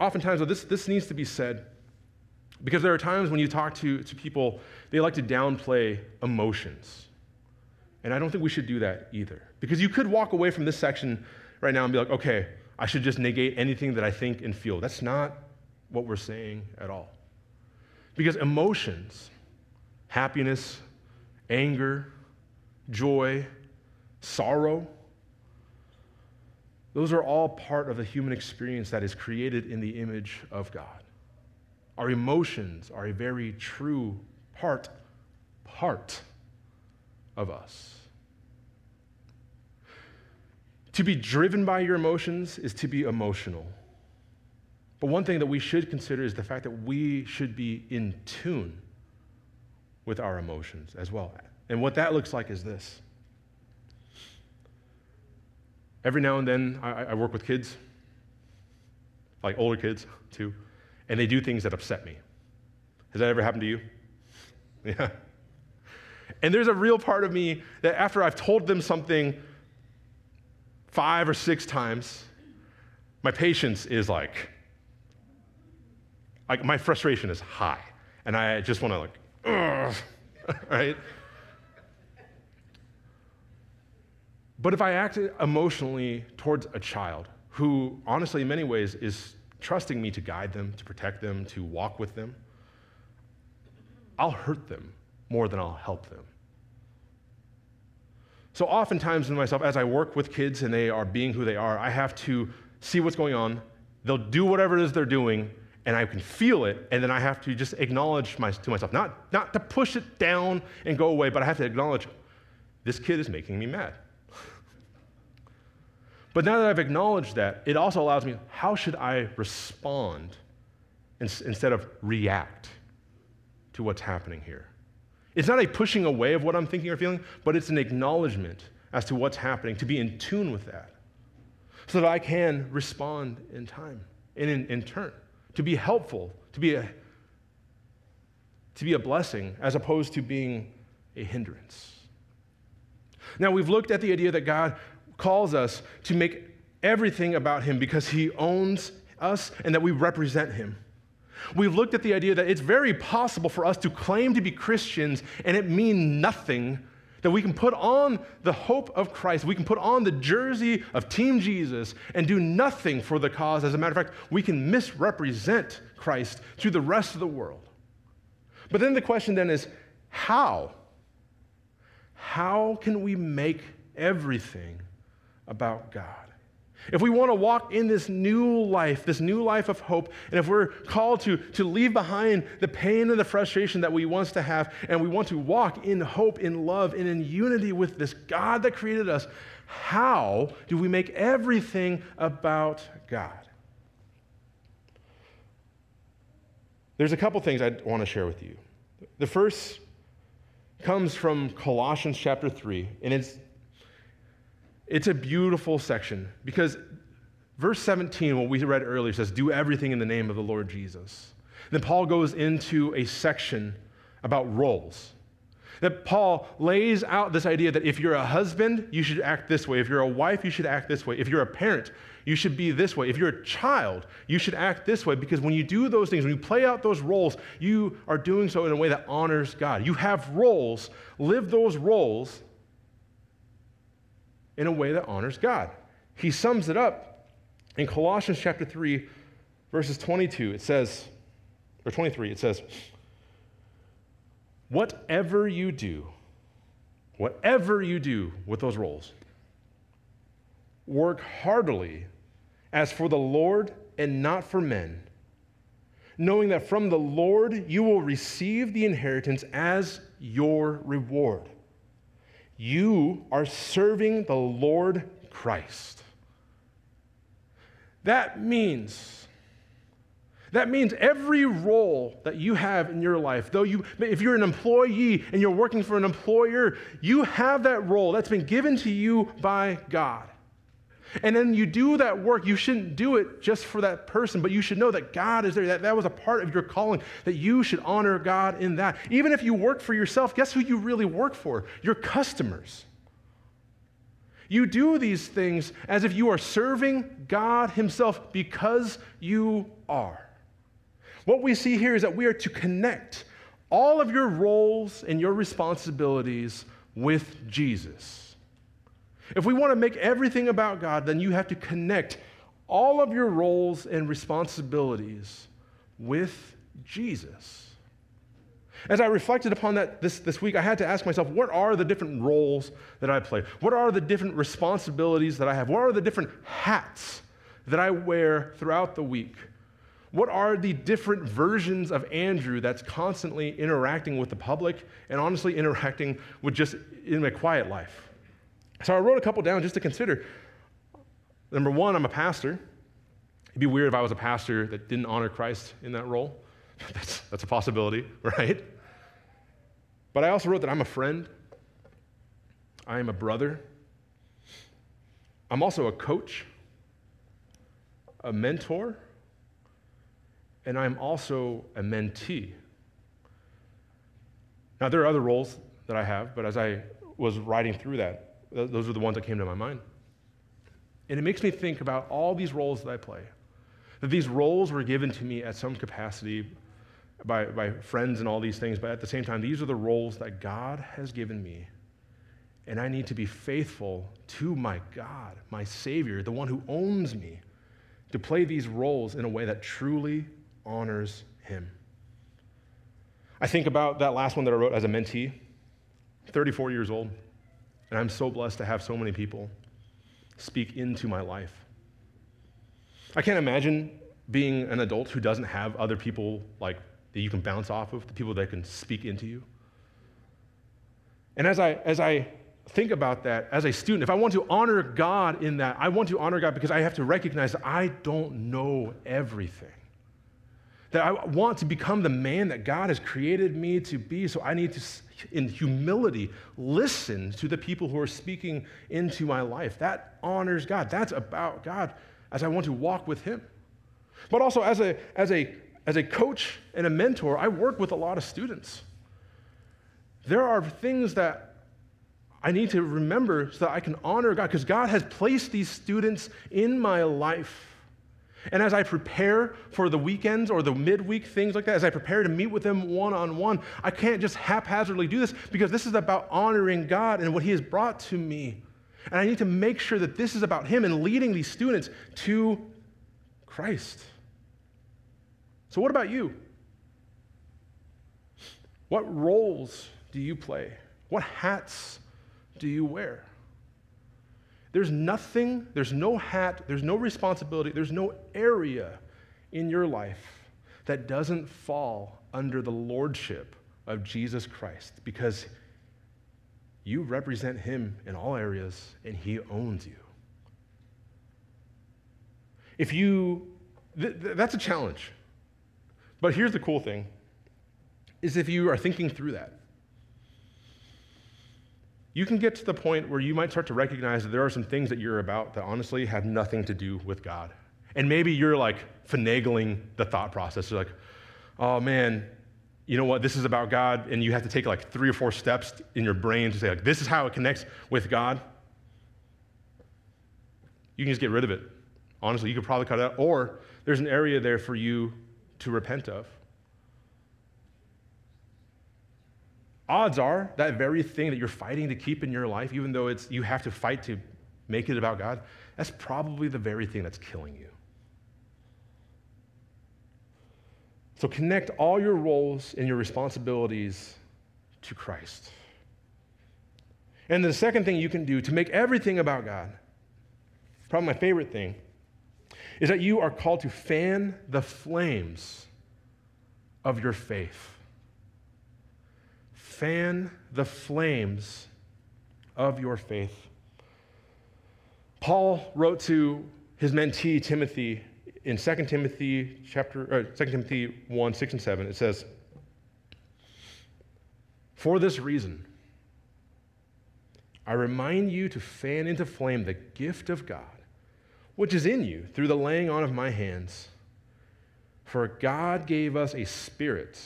[0.00, 1.66] oftentimes, well, this, this needs to be said
[2.64, 7.06] because there are times when you talk to, to people, they like to downplay emotions.
[8.04, 9.42] And I don't think we should do that either.
[9.60, 11.24] Because you could walk away from this section
[11.60, 12.46] right now and be like, okay,
[12.78, 14.80] I should just negate anything that I think and feel.
[14.80, 15.36] That's not
[15.90, 17.10] what we're saying at all.
[18.16, 19.30] Because emotions,
[20.08, 20.80] happiness,
[21.48, 22.12] anger,
[22.90, 23.46] joy,
[24.20, 24.86] sorrow,
[26.92, 30.72] those are all part of the human experience that is created in the image of
[30.72, 30.99] God.
[32.00, 34.18] Our emotions are a very true
[34.56, 34.88] part,
[35.64, 36.22] part
[37.36, 37.94] of us.
[40.94, 43.66] To be driven by your emotions is to be emotional.
[44.98, 48.14] But one thing that we should consider is the fact that we should be in
[48.24, 48.80] tune
[50.06, 51.34] with our emotions as well.
[51.68, 53.02] And what that looks like is this.
[56.02, 57.76] Every now and then, I, I work with kids,
[59.42, 60.54] like older kids too,
[61.10, 62.16] and they do things that upset me.
[63.10, 63.80] Has that ever happened to you?
[64.82, 65.10] Yeah.
[66.40, 69.38] And there's a real part of me that after I've told them something
[70.86, 72.24] five or six times,
[73.22, 74.48] my patience is like,
[76.48, 77.82] like my frustration is high.
[78.24, 78.98] And I just want to
[79.44, 79.94] like,
[80.70, 80.96] right?
[84.60, 90.00] But if I act emotionally towards a child who, honestly, in many ways, is trusting
[90.00, 92.34] me to guide them, to protect them, to walk with them,
[94.18, 94.92] I'll hurt them
[95.28, 96.24] more than I'll help them.
[98.52, 101.56] So, oftentimes in myself, as I work with kids and they are being who they
[101.56, 102.48] are, I have to
[102.80, 103.62] see what's going on.
[104.04, 105.50] They'll do whatever it is they're doing,
[105.86, 108.92] and I can feel it, and then I have to just acknowledge my, to myself,
[108.92, 112.08] not, not to push it down and go away, but I have to acknowledge
[112.84, 113.94] this kid is making me mad.
[116.32, 120.36] But now that I've acknowledged that, it also allows me how should I respond
[121.20, 122.68] instead of react
[123.72, 124.66] to what's happening here?
[125.34, 128.64] It's not a pushing away of what I'm thinking or feeling, but it's an acknowledgement
[128.92, 130.90] as to what's happening, to be in tune with that.
[131.90, 134.00] so that I can respond in time
[134.36, 135.12] and in, in turn,
[135.54, 136.88] to be helpful, to be, a,
[138.76, 140.72] to be a blessing, as opposed to being
[141.16, 141.96] a hindrance.
[143.40, 144.76] Now, we've looked at the idea that God
[145.20, 146.42] calls us to make
[146.82, 150.76] everything about Him because He owns us and that we represent Him.
[151.54, 154.50] We've looked at the idea that it's very possible for us to claim to be
[154.50, 156.78] Christians and it mean nothing.
[157.22, 160.82] That we can put on the hope of Christ, we can put on the jersey
[160.94, 163.62] of Team Jesus and do nothing for the cause.
[163.62, 167.68] As a matter of fact, we can misrepresent Christ to the rest of the world.
[168.70, 169.68] But then the question then is
[170.08, 170.72] how?
[172.14, 173.64] How can we make
[173.96, 174.80] everything
[175.50, 176.04] about God?
[176.92, 180.40] If we want to walk in this new life, this new life of hope, and
[180.40, 184.32] if we're called to, to leave behind the pain and the frustration that we once
[184.32, 187.98] to have, and we want to walk in hope, in love, and in unity with
[187.98, 189.26] this God that created us,
[189.66, 193.38] how do we make everything about God?
[196.96, 198.56] There's a couple things I want to share with you.
[199.18, 199.80] The first
[200.82, 203.36] comes from Colossians chapter 3, and it's
[204.90, 206.76] it's a beautiful section because
[207.58, 210.68] verse 17, what we read earlier, says, Do everything in the name of the Lord
[210.68, 211.32] Jesus.
[211.70, 213.74] Then Paul goes into a section
[214.24, 215.12] about roles.
[215.80, 219.66] That Paul lays out this idea that if you're a husband, you should act this
[219.66, 219.80] way.
[219.80, 221.18] If you're a wife, you should act this way.
[221.18, 221.92] If you're a parent,
[222.26, 223.08] you should be this way.
[223.08, 226.24] If you're a child, you should act this way because when you do those things,
[226.24, 229.54] when you play out those roles, you are doing so in a way that honors
[229.54, 229.86] God.
[229.86, 232.42] You have roles, live those roles
[234.60, 235.70] in a way that honors God.
[236.14, 237.30] He sums it up
[237.78, 239.06] in Colossians chapter 3,
[239.72, 240.52] verses 22.
[240.52, 241.06] It says,
[241.86, 242.60] or 23, it says,
[244.68, 246.06] Whatever you do,
[247.16, 249.14] whatever you do with those roles,
[250.86, 252.04] work heartily
[252.74, 255.02] as for the Lord and not for men,
[256.18, 261.48] knowing that from the Lord you will receive the inheritance as your reward.
[262.60, 266.02] You are serving the Lord Christ.
[268.04, 269.26] That means
[270.52, 274.42] that means every role that you have in your life, though you, if you're an
[274.42, 278.90] employee and you're working for an employer, you have that role that's been given to
[278.90, 280.28] you by God.
[281.22, 284.50] And then you do that work, you shouldn't do it just for that person, but
[284.50, 287.02] you should know that God is there, that that was a part of your calling,
[287.24, 288.96] that you should honor God in that.
[289.10, 291.64] Even if you work for yourself, guess who you really work for?
[291.82, 292.84] Your customers.
[294.48, 300.28] You do these things as if you are serving God Himself because you are.
[301.24, 303.24] What we see here is that we are to connect
[303.70, 306.64] all of your roles and your responsibilities
[306.96, 308.29] with Jesus.
[309.36, 312.18] If we want to make everything about God, then you have to connect
[312.66, 315.48] all of your roles and responsibilities
[315.98, 317.66] with Jesus.
[318.88, 321.76] As I reflected upon that this, this week, I had to ask myself, what are
[321.76, 323.44] the different roles that I play?
[323.60, 325.68] What are the different responsibilities that I have?
[325.68, 327.22] What are the different hats
[327.66, 329.36] that I wear throughout the week?
[330.12, 335.56] What are the different versions of Andrew that's constantly interacting with the public and honestly
[335.58, 338.09] interacting with just in my quiet life?
[338.82, 340.24] So I wrote a couple down just to consider.
[341.50, 342.58] Number one, I'm a pastor.
[343.50, 346.36] It'd be weird if I was a pastor that didn't honor Christ in that role.
[346.94, 348.62] that's, that's a possibility, right?
[350.12, 351.28] But I also wrote that I'm a friend,
[352.86, 353.60] I am a brother,
[355.50, 356.46] I'm also a coach,
[358.24, 358.98] a mentor,
[360.64, 362.52] and I'm also a mentee.
[364.80, 366.82] Now, there are other roles that I have, but as I
[367.16, 369.80] was writing through that, those are the ones that came to my mind.
[371.08, 373.22] And it makes me think about all these roles that I play.
[374.00, 376.46] That these roles were given to me at some capacity
[377.24, 379.74] by, by friends and all these things, but at the same time, these are the
[379.74, 381.66] roles that God has given me.
[382.66, 387.14] And I need to be faithful to my God, my Savior, the one who owns
[387.14, 387.40] me,
[388.12, 390.24] to play these roles in a way that truly
[390.64, 391.70] honors Him.
[393.40, 395.32] I think about that last one that I wrote as a mentee,
[396.28, 397.10] 34 years old.
[397.90, 399.50] And I'm so blessed to have so many people
[400.36, 401.52] speak into my life.
[403.16, 403.98] I can't imagine
[404.30, 406.78] being an adult who doesn't have other people like
[407.12, 409.42] that you can bounce off of, the people that can speak into you.
[411.36, 412.28] And as I as I
[412.68, 415.88] think about that as a student, if I want to honor God in that, I
[415.88, 419.68] want to honor God because I have to recognize that I don't know everything.
[420.90, 424.26] That I want to become the man that God has created me to be.
[424.26, 424.82] So I need to,
[425.30, 429.78] in humility, listen to the people who are speaking into my life.
[429.78, 430.90] That honors God.
[430.90, 431.94] That's about God
[432.32, 433.40] as I want to walk with Him.
[434.30, 435.54] But also, as a, as a,
[435.86, 438.82] as a coach and a mentor, I work with a lot of students.
[440.26, 441.54] There are things that
[442.42, 445.68] I need to remember so that I can honor God, because God has placed these
[445.68, 447.69] students in my life.
[448.52, 451.90] And as I prepare for the weekends or the midweek things like that, as I
[451.90, 455.70] prepare to meet with them one on one, I can't just haphazardly do this because
[455.70, 458.62] this is about honoring God and what He has brought to me.
[459.06, 461.90] And I need to make sure that this is about Him and leading these students
[462.16, 462.58] to
[463.46, 464.04] Christ.
[465.68, 466.34] So, what about you?
[468.88, 470.72] What roles do you play?
[471.10, 472.00] What hats
[472.58, 473.24] do you wear?
[474.72, 478.98] There's nothing, there's no hat, there's no responsibility, there's no area
[479.52, 480.50] in your life
[480.86, 483.56] that doesn't fall under the lordship
[483.86, 485.46] of Jesus Christ because
[486.84, 489.96] you represent him in all areas and he owns you.
[492.78, 493.48] If you,
[494.00, 495.12] th- th- that's a challenge.
[496.20, 497.06] But here's the cool thing
[498.22, 499.59] is if you are thinking through that,
[502.12, 504.50] you can get to the point where you might start to recognize that there are
[504.50, 507.52] some things that you're about that honestly have nothing to do with God.
[507.94, 508.76] And maybe you're like
[509.08, 510.70] finagling the thought process.
[510.70, 510.92] You're like,
[511.58, 512.26] oh man,
[512.86, 513.22] you know what?
[513.22, 514.08] This is about God.
[514.10, 516.70] And you have to take like three or four steps in your brain to say,
[516.70, 518.40] like, this is how it connects with God.
[520.96, 521.62] You can just get rid of it.
[522.22, 523.14] Honestly, you could probably cut it out.
[523.18, 525.12] Or there's an area there for you
[525.60, 526.26] to repent of.
[529.90, 533.08] Odds are that very thing that you're fighting to keep in your life, even though
[533.08, 534.18] it's, you have to fight to
[534.68, 535.40] make it about God,
[535.76, 537.66] that's probably the very thing that's killing you.
[541.16, 544.14] So connect all your roles and your responsibilities
[544.82, 545.50] to Christ.
[547.28, 549.72] And the second thing you can do to make everything about God,
[550.88, 551.74] probably my favorite thing,
[552.80, 555.66] is that you are called to fan the flames
[556.84, 557.79] of your faith
[559.80, 561.66] fan the flames
[562.54, 563.46] of your faith.
[565.20, 566.44] Paul wrote to
[566.76, 568.02] his mentee Timothy
[568.44, 571.86] in 2 Timothy chapter or 2 Timothy 1, 6 and 7.
[571.86, 572.26] It says,
[574.74, 575.66] For this reason,
[577.66, 580.60] I remind you to fan into flame the gift of God,
[581.56, 583.88] which is in you through the laying on of my hands.
[585.06, 587.18] For God gave us a spirit,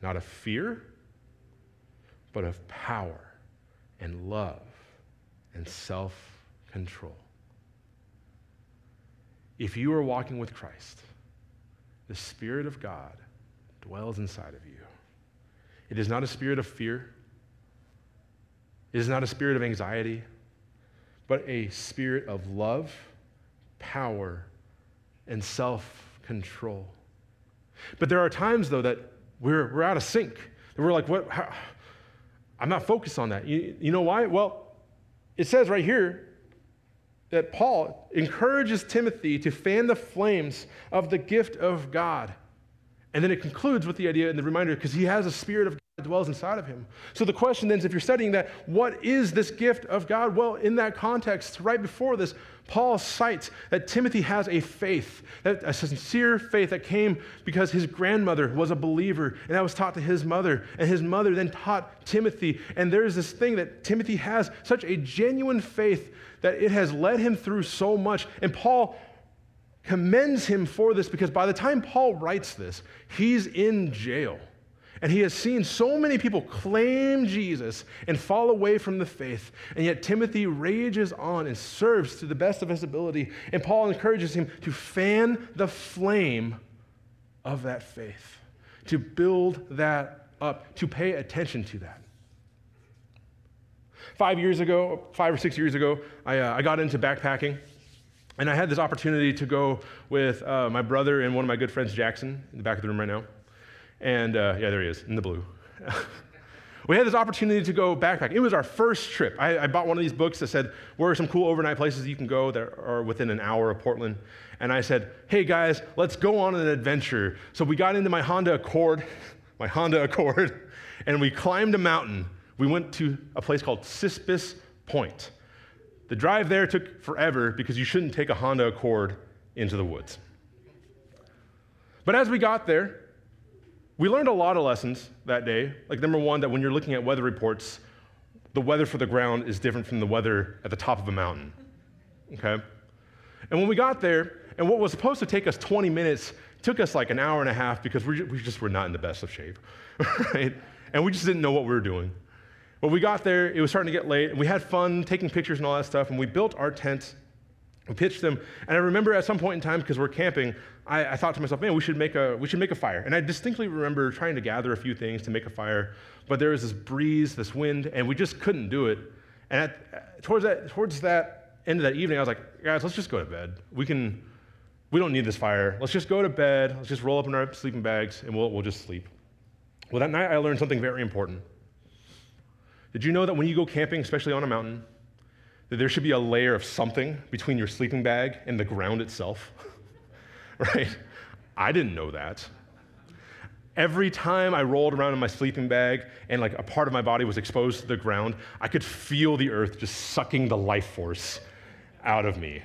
[0.00, 0.82] not of fear
[2.36, 3.32] but of power
[3.98, 4.60] and love
[5.54, 6.12] and self
[6.70, 7.16] control.
[9.58, 11.00] If you are walking with Christ,
[12.08, 13.16] the Spirit of God
[13.80, 14.76] dwells inside of you.
[15.88, 17.08] It is not a spirit of fear,
[18.92, 20.22] it is not a spirit of anxiety,
[21.28, 22.92] but a spirit of love,
[23.78, 24.44] power,
[25.26, 26.86] and self control.
[27.98, 28.98] But there are times, though, that
[29.40, 30.34] we're, we're out of sync.
[30.74, 31.30] That we're like, what?
[31.30, 31.50] How,
[32.58, 33.46] I'm not focused on that.
[33.46, 34.26] You, you know why?
[34.26, 34.74] Well,
[35.36, 36.28] it says right here
[37.30, 42.32] that Paul encourages Timothy to fan the flames of the gift of God.
[43.16, 45.66] And then it concludes with the idea and the reminder because he has a spirit
[45.66, 46.84] of God that dwells inside of him.
[47.14, 50.36] So the question then is if you're studying that, what is this gift of God?
[50.36, 52.34] Well, in that context, right before this,
[52.68, 58.48] Paul cites that Timothy has a faith, a sincere faith that came because his grandmother
[58.48, 62.04] was a believer, and that was taught to his mother, and his mother then taught
[62.04, 62.60] Timothy.
[62.76, 67.18] And there's this thing that Timothy has such a genuine faith that it has led
[67.18, 68.26] him through so much.
[68.42, 68.94] And Paul
[69.86, 72.82] commends him for this because by the time Paul writes this,
[73.16, 74.38] he's in jail.
[75.02, 79.52] And he has seen so many people claim Jesus and fall away from the faith.
[79.76, 83.30] And yet Timothy rages on and serves to the best of his ability.
[83.52, 86.56] And Paul encourages him to fan the flame
[87.44, 88.38] of that faith,
[88.86, 92.00] to build that up, to pay attention to that.
[94.16, 97.58] Five years ago, five or six years ago, I, uh, I got into backpacking.
[98.38, 101.56] And I had this opportunity to go with uh, my brother and one of my
[101.56, 103.24] good friends, Jackson, in the back of the room right now.
[104.00, 105.44] And uh, yeah, there he is in the blue.
[106.88, 108.32] we had this opportunity to go backpack.
[108.32, 109.36] It was our first trip.
[109.38, 112.06] I, I, bought one of these books that said, Where are some cool overnight places
[112.06, 114.16] you can go that are within an hour of Portland?
[114.60, 117.38] And I said, Hey guys, let's go on an adventure.
[117.54, 119.04] So we got into my Honda Accord,
[119.58, 120.68] my Honda Accord,
[121.06, 122.26] and we climbed a mountain.
[122.58, 124.56] We went to a place called Cispus
[124.86, 125.30] Point.
[126.08, 129.16] The drive there took forever because you shouldn't take a Honda Accord
[129.56, 130.18] into the woods.
[132.04, 133.00] But as we got there,
[133.98, 135.74] we learned a lot of lessons that day.
[135.88, 137.80] Like, number one, that when you're looking at weather reports,
[138.52, 141.12] the weather for the ground is different from the weather at the top of a
[141.12, 141.52] mountain.
[142.34, 142.62] Okay?
[143.50, 146.32] And when we got there, and what was supposed to take us 20 minutes
[146.62, 148.98] took us like an hour and a half because we just were not in the
[148.98, 149.58] best of shape,
[150.34, 150.54] right?
[150.92, 152.10] And we just didn't know what we were doing.
[152.80, 155.30] When we got there, it was starting to get late, and we had fun taking
[155.30, 157.14] pictures and all that stuff, and we built our tents,
[157.88, 160.54] we pitched them, and I remember at some point in time, because we're camping,
[160.86, 163.00] I, I, thought to myself, man, we should, make a, we should make a fire.
[163.00, 165.94] And I distinctly remember trying to gather a few things to make a fire,
[166.28, 168.98] but there was this breeze, this wind, and we just couldn't do it.
[169.50, 172.96] And at, towards, that, towards that end of that evening, I was like, guys, let's
[172.96, 173.54] just go to bed.
[173.72, 174.22] We can,
[174.90, 175.78] we don't need this fire.
[175.80, 176.76] Let's just go to bed.
[176.76, 179.08] Let's just roll up in our sleeping bags, and we'll, we'll just sleep.
[179.90, 181.40] Well, that night I learned something very important.
[182.96, 184.82] Did you know that when you go camping, especially on a mountain,
[185.68, 189.02] that there should be a layer of something between your sleeping bag and the ground
[189.02, 189.52] itself?
[190.58, 190.88] right?
[191.58, 192.48] I didn't know that.
[193.76, 197.02] Every time I rolled around in my sleeping bag and like a part of my
[197.02, 200.86] body was exposed to the ground, I could feel the earth just sucking the life
[200.86, 201.40] force
[202.02, 202.62] out of me.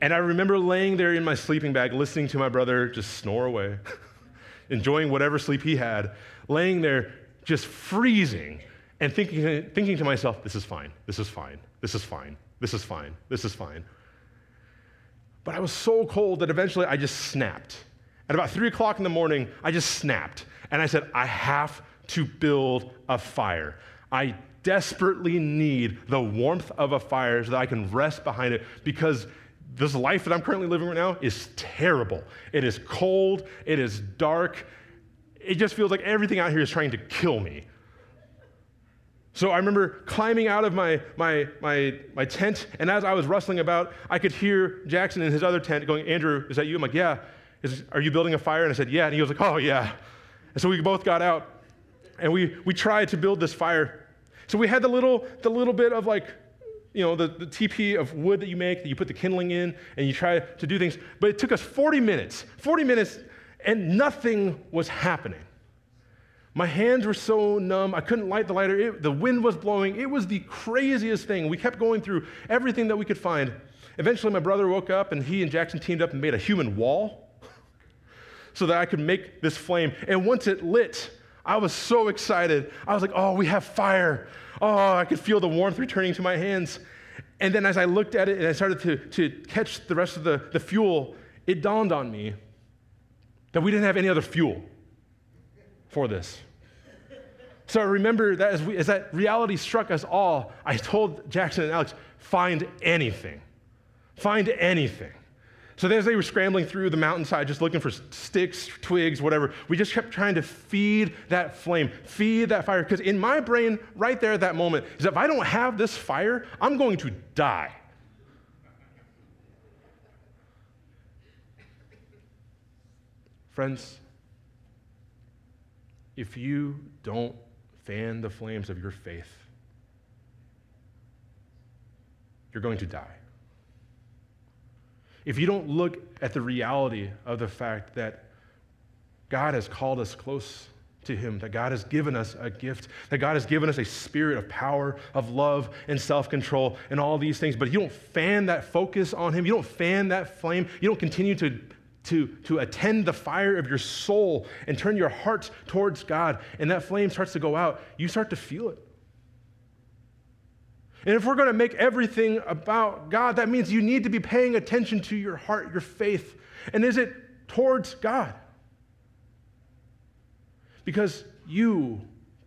[0.00, 3.44] And I remember laying there in my sleeping bag, listening to my brother just snore
[3.44, 3.78] away,
[4.70, 6.12] enjoying whatever sleep he had,
[6.48, 7.12] laying there
[7.44, 8.62] just freezing
[9.00, 12.74] and thinking, thinking to myself, this is fine, this is fine, this is fine, this
[12.74, 13.84] is fine, this is fine.
[15.42, 17.84] But I was so cold that eventually I just snapped.
[18.28, 20.44] At about three o'clock in the morning, I just snapped.
[20.70, 23.78] And I said, I have to build a fire.
[24.12, 28.62] I desperately need the warmth of a fire so that I can rest behind it
[28.84, 29.26] because
[29.74, 32.22] this life that I'm currently living right now is terrible.
[32.52, 34.66] It is cold, it is dark.
[35.40, 37.64] It just feels like everything out here is trying to kill me.
[39.32, 43.26] So I remember climbing out of my, my, my, my tent, and as I was
[43.26, 46.76] rustling about, I could hear Jackson in his other tent going, Andrew, is that you?
[46.76, 47.18] I'm like, yeah.
[47.62, 48.64] Is, are you building a fire?
[48.64, 49.06] And I said, yeah.
[49.06, 49.92] And he was like, oh, yeah.
[50.54, 51.48] And so we both got out,
[52.18, 54.06] and we, we tried to build this fire.
[54.48, 56.26] So we had the little, the little bit of like,
[56.92, 59.52] you know, the, the TP of wood that you make, that you put the kindling
[59.52, 60.98] in, and you try to do things.
[61.20, 63.20] But it took us 40 minutes, 40 minutes,
[63.64, 65.38] and nothing was happening.
[66.54, 68.78] My hands were so numb, I couldn't light the lighter.
[68.78, 69.96] It, the wind was blowing.
[69.96, 71.48] It was the craziest thing.
[71.48, 73.52] We kept going through everything that we could find.
[73.98, 76.74] Eventually, my brother woke up, and he and Jackson teamed up and made a human
[76.76, 77.28] wall
[78.54, 79.92] so that I could make this flame.
[80.08, 81.10] And once it lit,
[81.44, 82.72] I was so excited.
[82.86, 84.26] I was like, oh, we have fire.
[84.60, 86.80] Oh, I could feel the warmth returning to my hands.
[87.38, 90.16] And then as I looked at it and I started to, to catch the rest
[90.16, 91.14] of the, the fuel,
[91.46, 92.34] it dawned on me
[93.52, 94.62] that we didn't have any other fuel
[95.90, 96.40] for this.
[97.66, 101.64] So I remember that as, we, as that reality struck us all, I told Jackson
[101.64, 103.40] and Alex, find anything.
[104.16, 105.12] Find anything.
[105.76, 109.76] So as they were scrambling through the mountainside, just looking for sticks, twigs, whatever, we
[109.76, 112.82] just kept trying to feed that flame, feed that fire.
[112.82, 115.96] Because in my brain, right there at that moment, is if I don't have this
[115.96, 117.72] fire, I'm going to die.
[123.52, 124.00] Friends,
[126.20, 127.34] if you don't
[127.84, 129.38] fan the flames of your faith,
[132.52, 133.16] you're going to die.
[135.24, 138.24] If you don't look at the reality of the fact that
[139.30, 140.66] God has called us close
[141.04, 143.84] to Him, that God has given us a gift, that God has given us a
[143.84, 147.92] spirit of power, of love, and self control, and all these things, but you don't
[147.92, 151.58] fan that focus on Him, you don't fan that flame, you don't continue to
[152.04, 156.70] to, to attend the fire of your soul and turn your heart towards God, and
[156.70, 158.78] that flame starts to go out, you start to feel it.
[161.06, 164.20] And if we're going to make everything about God, that means you need to be
[164.20, 166.38] paying attention to your heart, your faith.
[166.72, 167.14] And is it
[167.48, 168.34] towards God?
[170.84, 172.02] Because you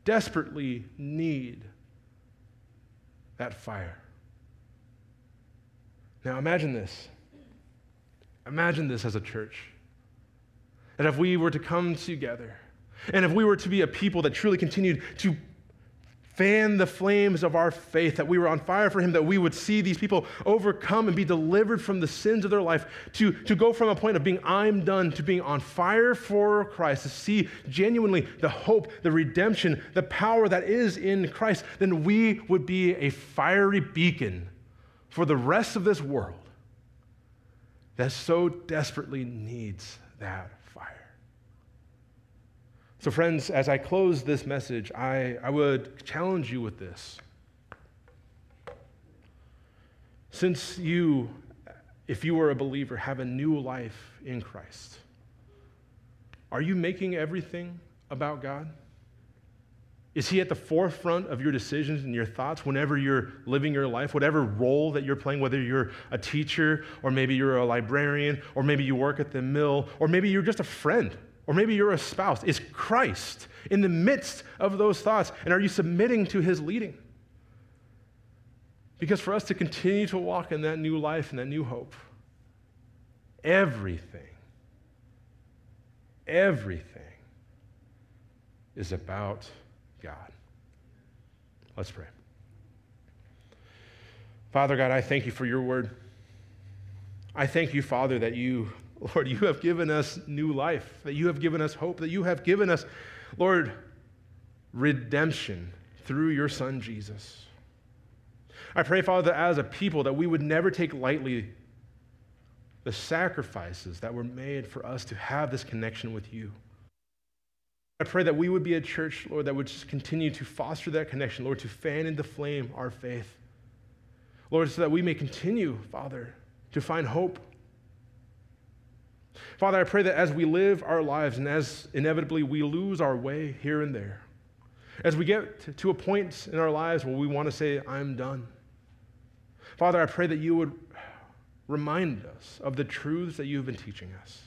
[0.06, 1.64] desperately need
[3.38, 3.97] that fire.
[6.24, 7.08] Now imagine this
[8.46, 9.70] Imagine this as a church.
[10.98, 12.56] That if we were to come together,
[13.14, 15.36] and if we were to be a people that truly continued to
[16.36, 19.38] fan the flames of our faith, that we were on fire for Him, that we
[19.38, 23.32] would see these people overcome and be delivered from the sins of their life, to,
[23.44, 27.04] to go from a point of being I'm done to being on fire for Christ,
[27.04, 32.39] to see genuinely the hope, the redemption, the power that is in Christ, then we
[32.48, 34.50] would be a fiery beacon
[35.10, 36.43] for the rest of this world
[37.96, 41.10] that so desperately needs that fire.
[43.00, 47.18] So, friends, as I close this message, I, I would challenge you with this.
[50.32, 51.30] Since you,
[52.08, 54.98] if you are a believer, have a new life in Christ,
[56.52, 57.80] Are you making everything
[58.10, 58.70] about God?
[60.16, 63.88] Is He at the forefront of your decisions and your thoughts whenever you're living your
[63.88, 68.41] life, whatever role that you're playing, whether you're a teacher, or maybe you're a librarian,
[68.53, 71.74] or maybe you work at the mill, or maybe you're just a friend, or maybe
[71.74, 72.43] you're a spouse?
[72.43, 75.32] Is Christ in the midst of those thoughts?
[75.45, 76.95] And are you submitting to His leading?
[78.99, 81.95] Because for us to continue to walk in that new life and that new hope,
[83.43, 84.22] everything,
[86.28, 87.01] everything
[88.76, 89.49] is about
[90.04, 90.32] God.
[91.78, 92.06] Let's pray.
[94.51, 95.89] Father God, I thank you for your word.
[97.36, 98.72] I thank you, Father, that you,
[99.16, 102.24] Lord, you have given us new life, that you have given us hope, that you
[102.24, 102.86] have given us,
[103.38, 103.72] Lord,
[104.74, 105.74] redemption
[106.06, 107.45] through your Son, Jesus.
[108.76, 111.49] I pray, Father, that as a people, that we would never take lightly
[112.84, 116.51] the sacrifices that were made for us to have this connection with you.
[118.04, 120.91] I pray that we would be a church, Lord, that would just continue to foster
[120.91, 123.38] that connection, Lord, to fan into flame our faith.
[124.51, 126.36] Lord, so that we may continue, Father,
[126.74, 127.39] to find hope.
[129.58, 133.16] Father, I pray that as we live our lives and as inevitably we lose our
[133.16, 134.20] way here and there,
[135.06, 138.18] as we get to a point in our lives where we want to say, I'm
[138.18, 138.45] done.
[139.78, 140.78] Father, I pray that you would
[141.70, 144.41] remind us of the truths that you have been teaching us.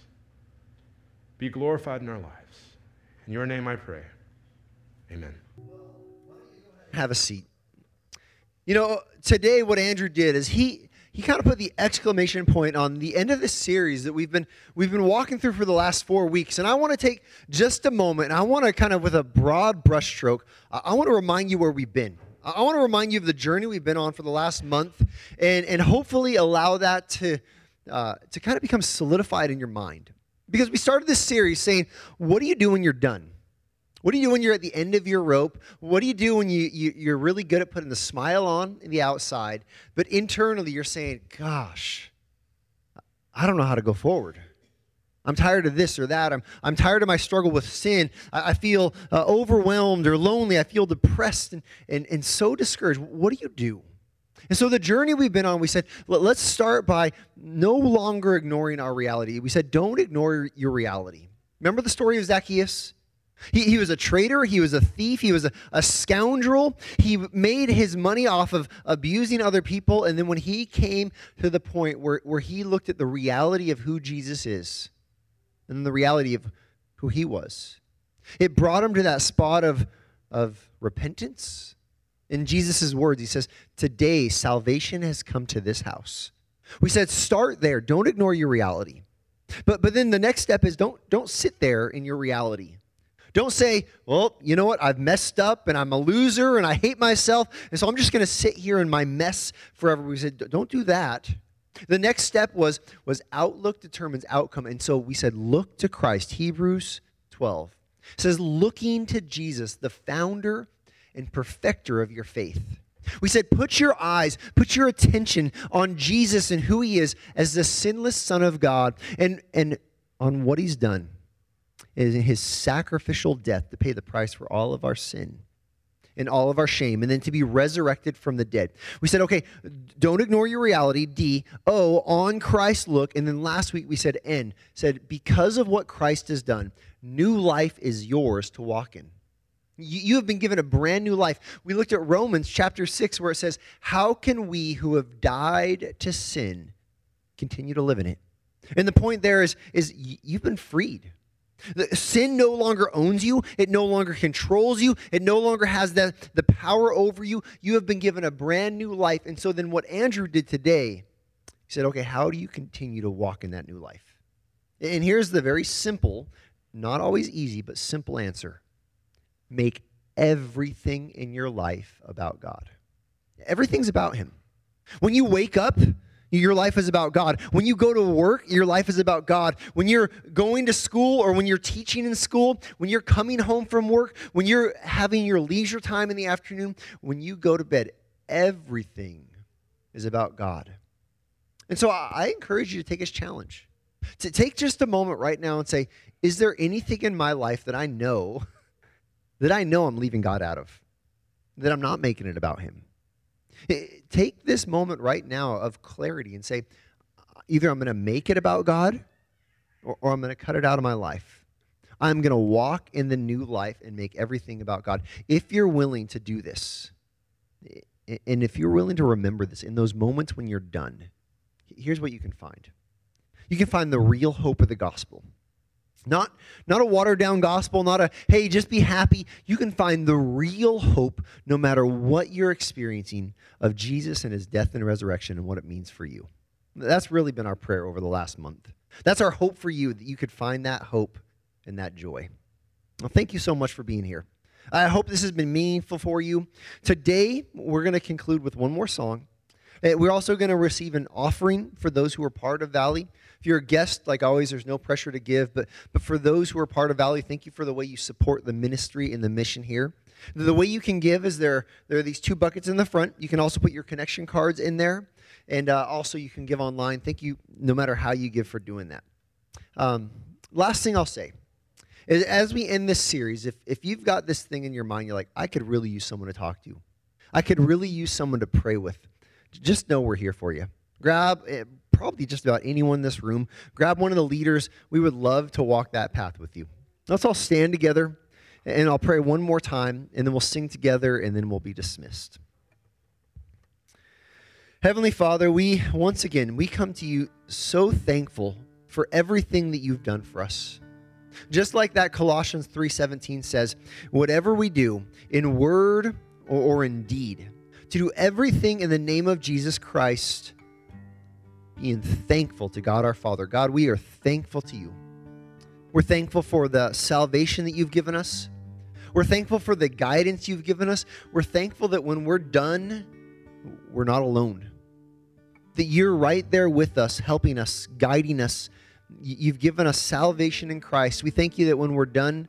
[1.39, 2.66] Be glorified in our lives.
[3.27, 4.03] In your name I pray.
[5.11, 5.35] Amen.
[6.93, 7.47] Have a seat.
[8.65, 12.77] You know, today what Andrew did is he he kind of put the exclamation point
[12.77, 15.73] on the end of this series that we've been we've been walking through for the
[15.73, 18.73] last four weeks and i want to take just a moment and i want to
[18.73, 22.61] kind of with a broad brushstroke i want to remind you where we've been i
[22.61, 25.03] want to remind you of the journey we've been on for the last month
[25.39, 27.39] and and hopefully allow that to
[27.91, 30.13] uh, to kind of become solidified in your mind
[30.51, 31.87] because we started this series saying,
[32.19, 33.31] What do you do when you're done?
[34.03, 35.59] What do you do when you're at the end of your rope?
[35.81, 38.79] What do you do when you, you, are really good at putting the smile on
[38.85, 39.65] the outside,
[39.97, 42.13] but internally you're saying, Gosh,
[43.35, 44.41] I don't know how to go forward.
[45.25, 46.33] I'm tired of this or that.
[46.33, 48.11] I'm, I'm tired of my struggle with sin.
[48.33, 50.59] I, I feel uh, overwhelmed or lonely.
[50.59, 53.01] I feel depressed and, and, and so discouraged.
[53.01, 53.83] What do you do?
[54.49, 58.81] And so the journey we've been on, we said, let's start by no longer ignoring
[58.81, 59.39] our reality.
[59.39, 61.29] We said, don't ignore your reality.
[61.61, 62.95] Remember the story of Zacchaeus?
[63.53, 64.45] He, he was a traitor.
[64.45, 65.21] He was a thief.
[65.21, 66.79] He was a, a scoundrel.
[66.99, 70.05] He made his money off of abusing other people.
[70.05, 73.71] And then when he came to the point where, where he looked at the reality
[73.71, 74.91] of who Jesus is
[75.69, 76.51] and the reality of
[76.97, 77.79] who he was,
[78.41, 79.87] it brought him to that spot of,
[80.31, 81.76] of repentance
[82.29, 86.33] in Jesus' words, he says, Today salvation has come to this house.
[86.81, 87.81] We said, start there.
[87.81, 89.03] Don't ignore your reality.
[89.65, 92.79] But, but then the next step is don't, don't sit there in your reality.
[93.33, 94.83] Don't say, well, you know what?
[94.83, 97.49] I've messed up and I'm a loser and I hate myself.
[97.71, 100.03] And so I'm just going to sit here in my mess forever.
[100.03, 101.31] We said, don't do that.
[101.89, 104.65] The next step was, was outlook determines outcome.
[104.67, 106.33] And so we said, look to Christ.
[106.33, 107.77] Hebrews 12
[108.17, 110.69] says, looking to Jesus, the founder
[111.17, 112.79] and perfecter of your faith.
[113.21, 117.55] We said, put your eyes, put your attention on Jesus and who he is as
[117.55, 119.79] the sinless Son of God and, and
[120.19, 121.09] on what he's done
[121.95, 125.39] in his sacrificial death to pay the price for all of our sin
[126.19, 128.73] and all of our shame, and then to be resurrected from the dead.
[129.03, 129.43] We said, okay,
[129.99, 131.05] don't ignore your reality.
[131.05, 133.15] D, O, on Christ look.
[133.15, 137.39] And then last week we said N, said, because of what Christ has done, new
[137.39, 139.11] life is yours to walk in.
[139.79, 141.61] You have been given a brand new life.
[141.63, 145.97] We looked at Romans chapter 6, where it says, How can we who have died
[145.99, 146.73] to sin
[147.37, 148.19] continue to live in it?
[148.77, 151.13] And the point there is, is you've been freed.
[151.93, 153.43] Sin no longer owns you.
[153.59, 154.97] It no longer controls you.
[155.13, 157.43] It no longer has the, the power over you.
[157.61, 159.27] You have been given a brand new life.
[159.27, 161.05] And so then what Andrew did today,
[161.47, 164.15] he said, okay, how do you continue to walk in that new life?
[164.81, 166.29] And here's the very simple,
[166.73, 168.61] not always easy, but simple answer
[169.51, 169.83] make
[170.17, 172.71] everything in your life about God.
[173.47, 174.33] Everything's about Him.
[175.01, 175.79] When you wake up,
[176.31, 177.41] your life is about God.
[177.53, 179.57] When you go to work, your life is about God.
[179.75, 183.65] When you're going to school or when you're teaching in school, when you're coming home
[183.65, 187.65] from work, when you're having your leisure time in the afternoon, when you go to
[187.65, 187.93] bed,
[188.29, 189.29] everything
[189.95, 190.73] is about God.
[191.69, 193.69] And so I encourage you to take this challenge.
[194.19, 195.89] To take just a moment right now and say,
[196.23, 198.43] is there anything in my life that I know
[199.41, 200.81] that I know I'm leaving God out of,
[201.59, 202.85] that I'm not making it about Him.
[204.11, 206.65] Take this moment right now of clarity and say,
[207.49, 209.05] either I'm going to make it about God
[209.83, 211.45] or, or I'm going to cut it out of my life.
[212.01, 215.03] I'm going to walk in the new life and make everything about God.
[215.29, 216.91] If you're willing to do this,
[218.27, 221.11] and if you're willing to remember this in those moments when you're done,
[221.75, 222.71] here's what you can find.
[223.49, 225.25] You can find the real hope of the gospel.
[226.07, 226.31] Not,
[226.69, 229.27] not a watered down gospel, not a, hey, just be happy.
[229.45, 234.47] You can find the real hope no matter what you're experiencing of Jesus and his
[234.47, 236.29] death and resurrection and what it means for you.
[236.77, 238.69] That's really been our prayer over the last month.
[239.05, 241.19] That's our hope for you, that you could find that hope
[241.67, 242.29] and that joy.
[243.01, 244.25] Well, thank you so much for being here.
[244.73, 246.47] I hope this has been meaningful for you.
[246.83, 249.27] Today, we're going to conclude with one more song.
[249.85, 253.09] Uh, we're also going to receive an offering for those who are part of Valley.
[253.39, 256.51] If you're a guest, like always, there's no pressure to give, but, but for those
[256.51, 259.23] who are part of Valley, thank you for the way you support the ministry and
[259.23, 259.95] the mission here.
[260.35, 263.15] The way you can give is there, there are these two buckets in the front.
[263.19, 265.09] You can also put your connection cards in there,
[265.49, 267.01] and uh, also you can give online.
[267.01, 269.05] Thank you, no matter how you give, for doing that.
[269.77, 270.11] Um,
[270.53, 271.33] last thing I'll say
[272.07, 275.07] is as we end this series, if, if you've got this thing in your mind,
[275.07, 276.81] you're like, I could really use someone to talk to.
[277.33, 278.99] I could really use someone to pray with.
[279.53, 280.69] Just know we're here for you.
[281.01, 283.49] Grab eh, probably just about anyone in this room.
[283.75, 284.69] Grab one of the leaders.
[284.91, 286.67] We would love to walk that path with you.
[287.09, 288.19] Let's all stand together,
[288.65, 291.73] and I'll pray one more time, and then we'll sing together, and then we'll be
[291.73, 292.39] dismissed.
[294.83, 298.57] Heavenly Father, we once again we come to you so thankful
[298.89, 300.81] for everything that you've done for us.
[301.51, 303.77] Just like that Colossians 3:17 says,
[304.11, 306.17] whatever we do in word
[306.47, 307.51] or, or in deed,
[307.91, 310.53] to do everything in the name of Jesus Christ,
[311.81, 313.47] being thankful to God our Father.
[313.47, 314.93] God, we are thankful to you.
[315.93, 318.49] We're thankful for the salvation that you've given us.
[319.15, 321.07] We're thankful for the guidance you've given us.
[321.33, 323.07] We're thankful that when we're done,
[323.91, 324.71] we're not alone.
[325.77, 328.69] That you're right there with us, helping us, guiding us.
[329.21, 331.23] You've given us salvation in Christ.
[331.23, 332.49] We thank you that when we're done,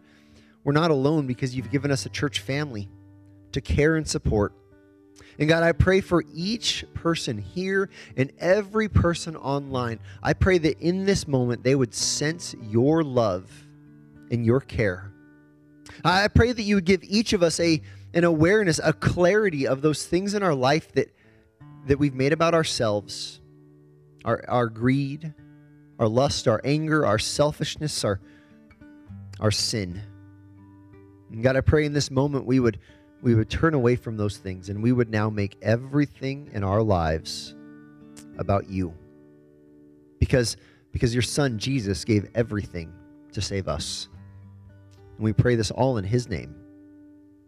[0.64, 2.90] we're not alone because you've given us a church family
[3.54, 4.54] to care and support.
[5.40, 10.00] And God, I pray for each person here and every person online.
[10.24, 13.50] I pray that in this moment they would sense your love
[14.32, 15.12] and your care.
[16.04, 17.82] I pray that you would give each of us a
[18.14, 21.14] an awareness, a clarity of those things in our life that
[21.86, 23.40] that we've made about ourselves,
[24.26, 25.34] our our greed,
[26.00, 28.20] our lust, our anger, our selfishness, our
[29.40, 30.02] our sin.
[31.32, 32.80] And God, I pray in this moment we would
[33.22, 36.82] we would turn away from those things and we would now make everything in our
[36.82, 37.56] lives
[38.38, 38.94] about you.
[40.20, 40.58] Because,
[40.92, 42.94] because your son Jesus gave everything
[43.32, 44.08] to save us.
[45.16, 46.56] And we pray this all in his name.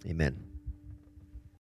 [0.07, 0.48] Amen.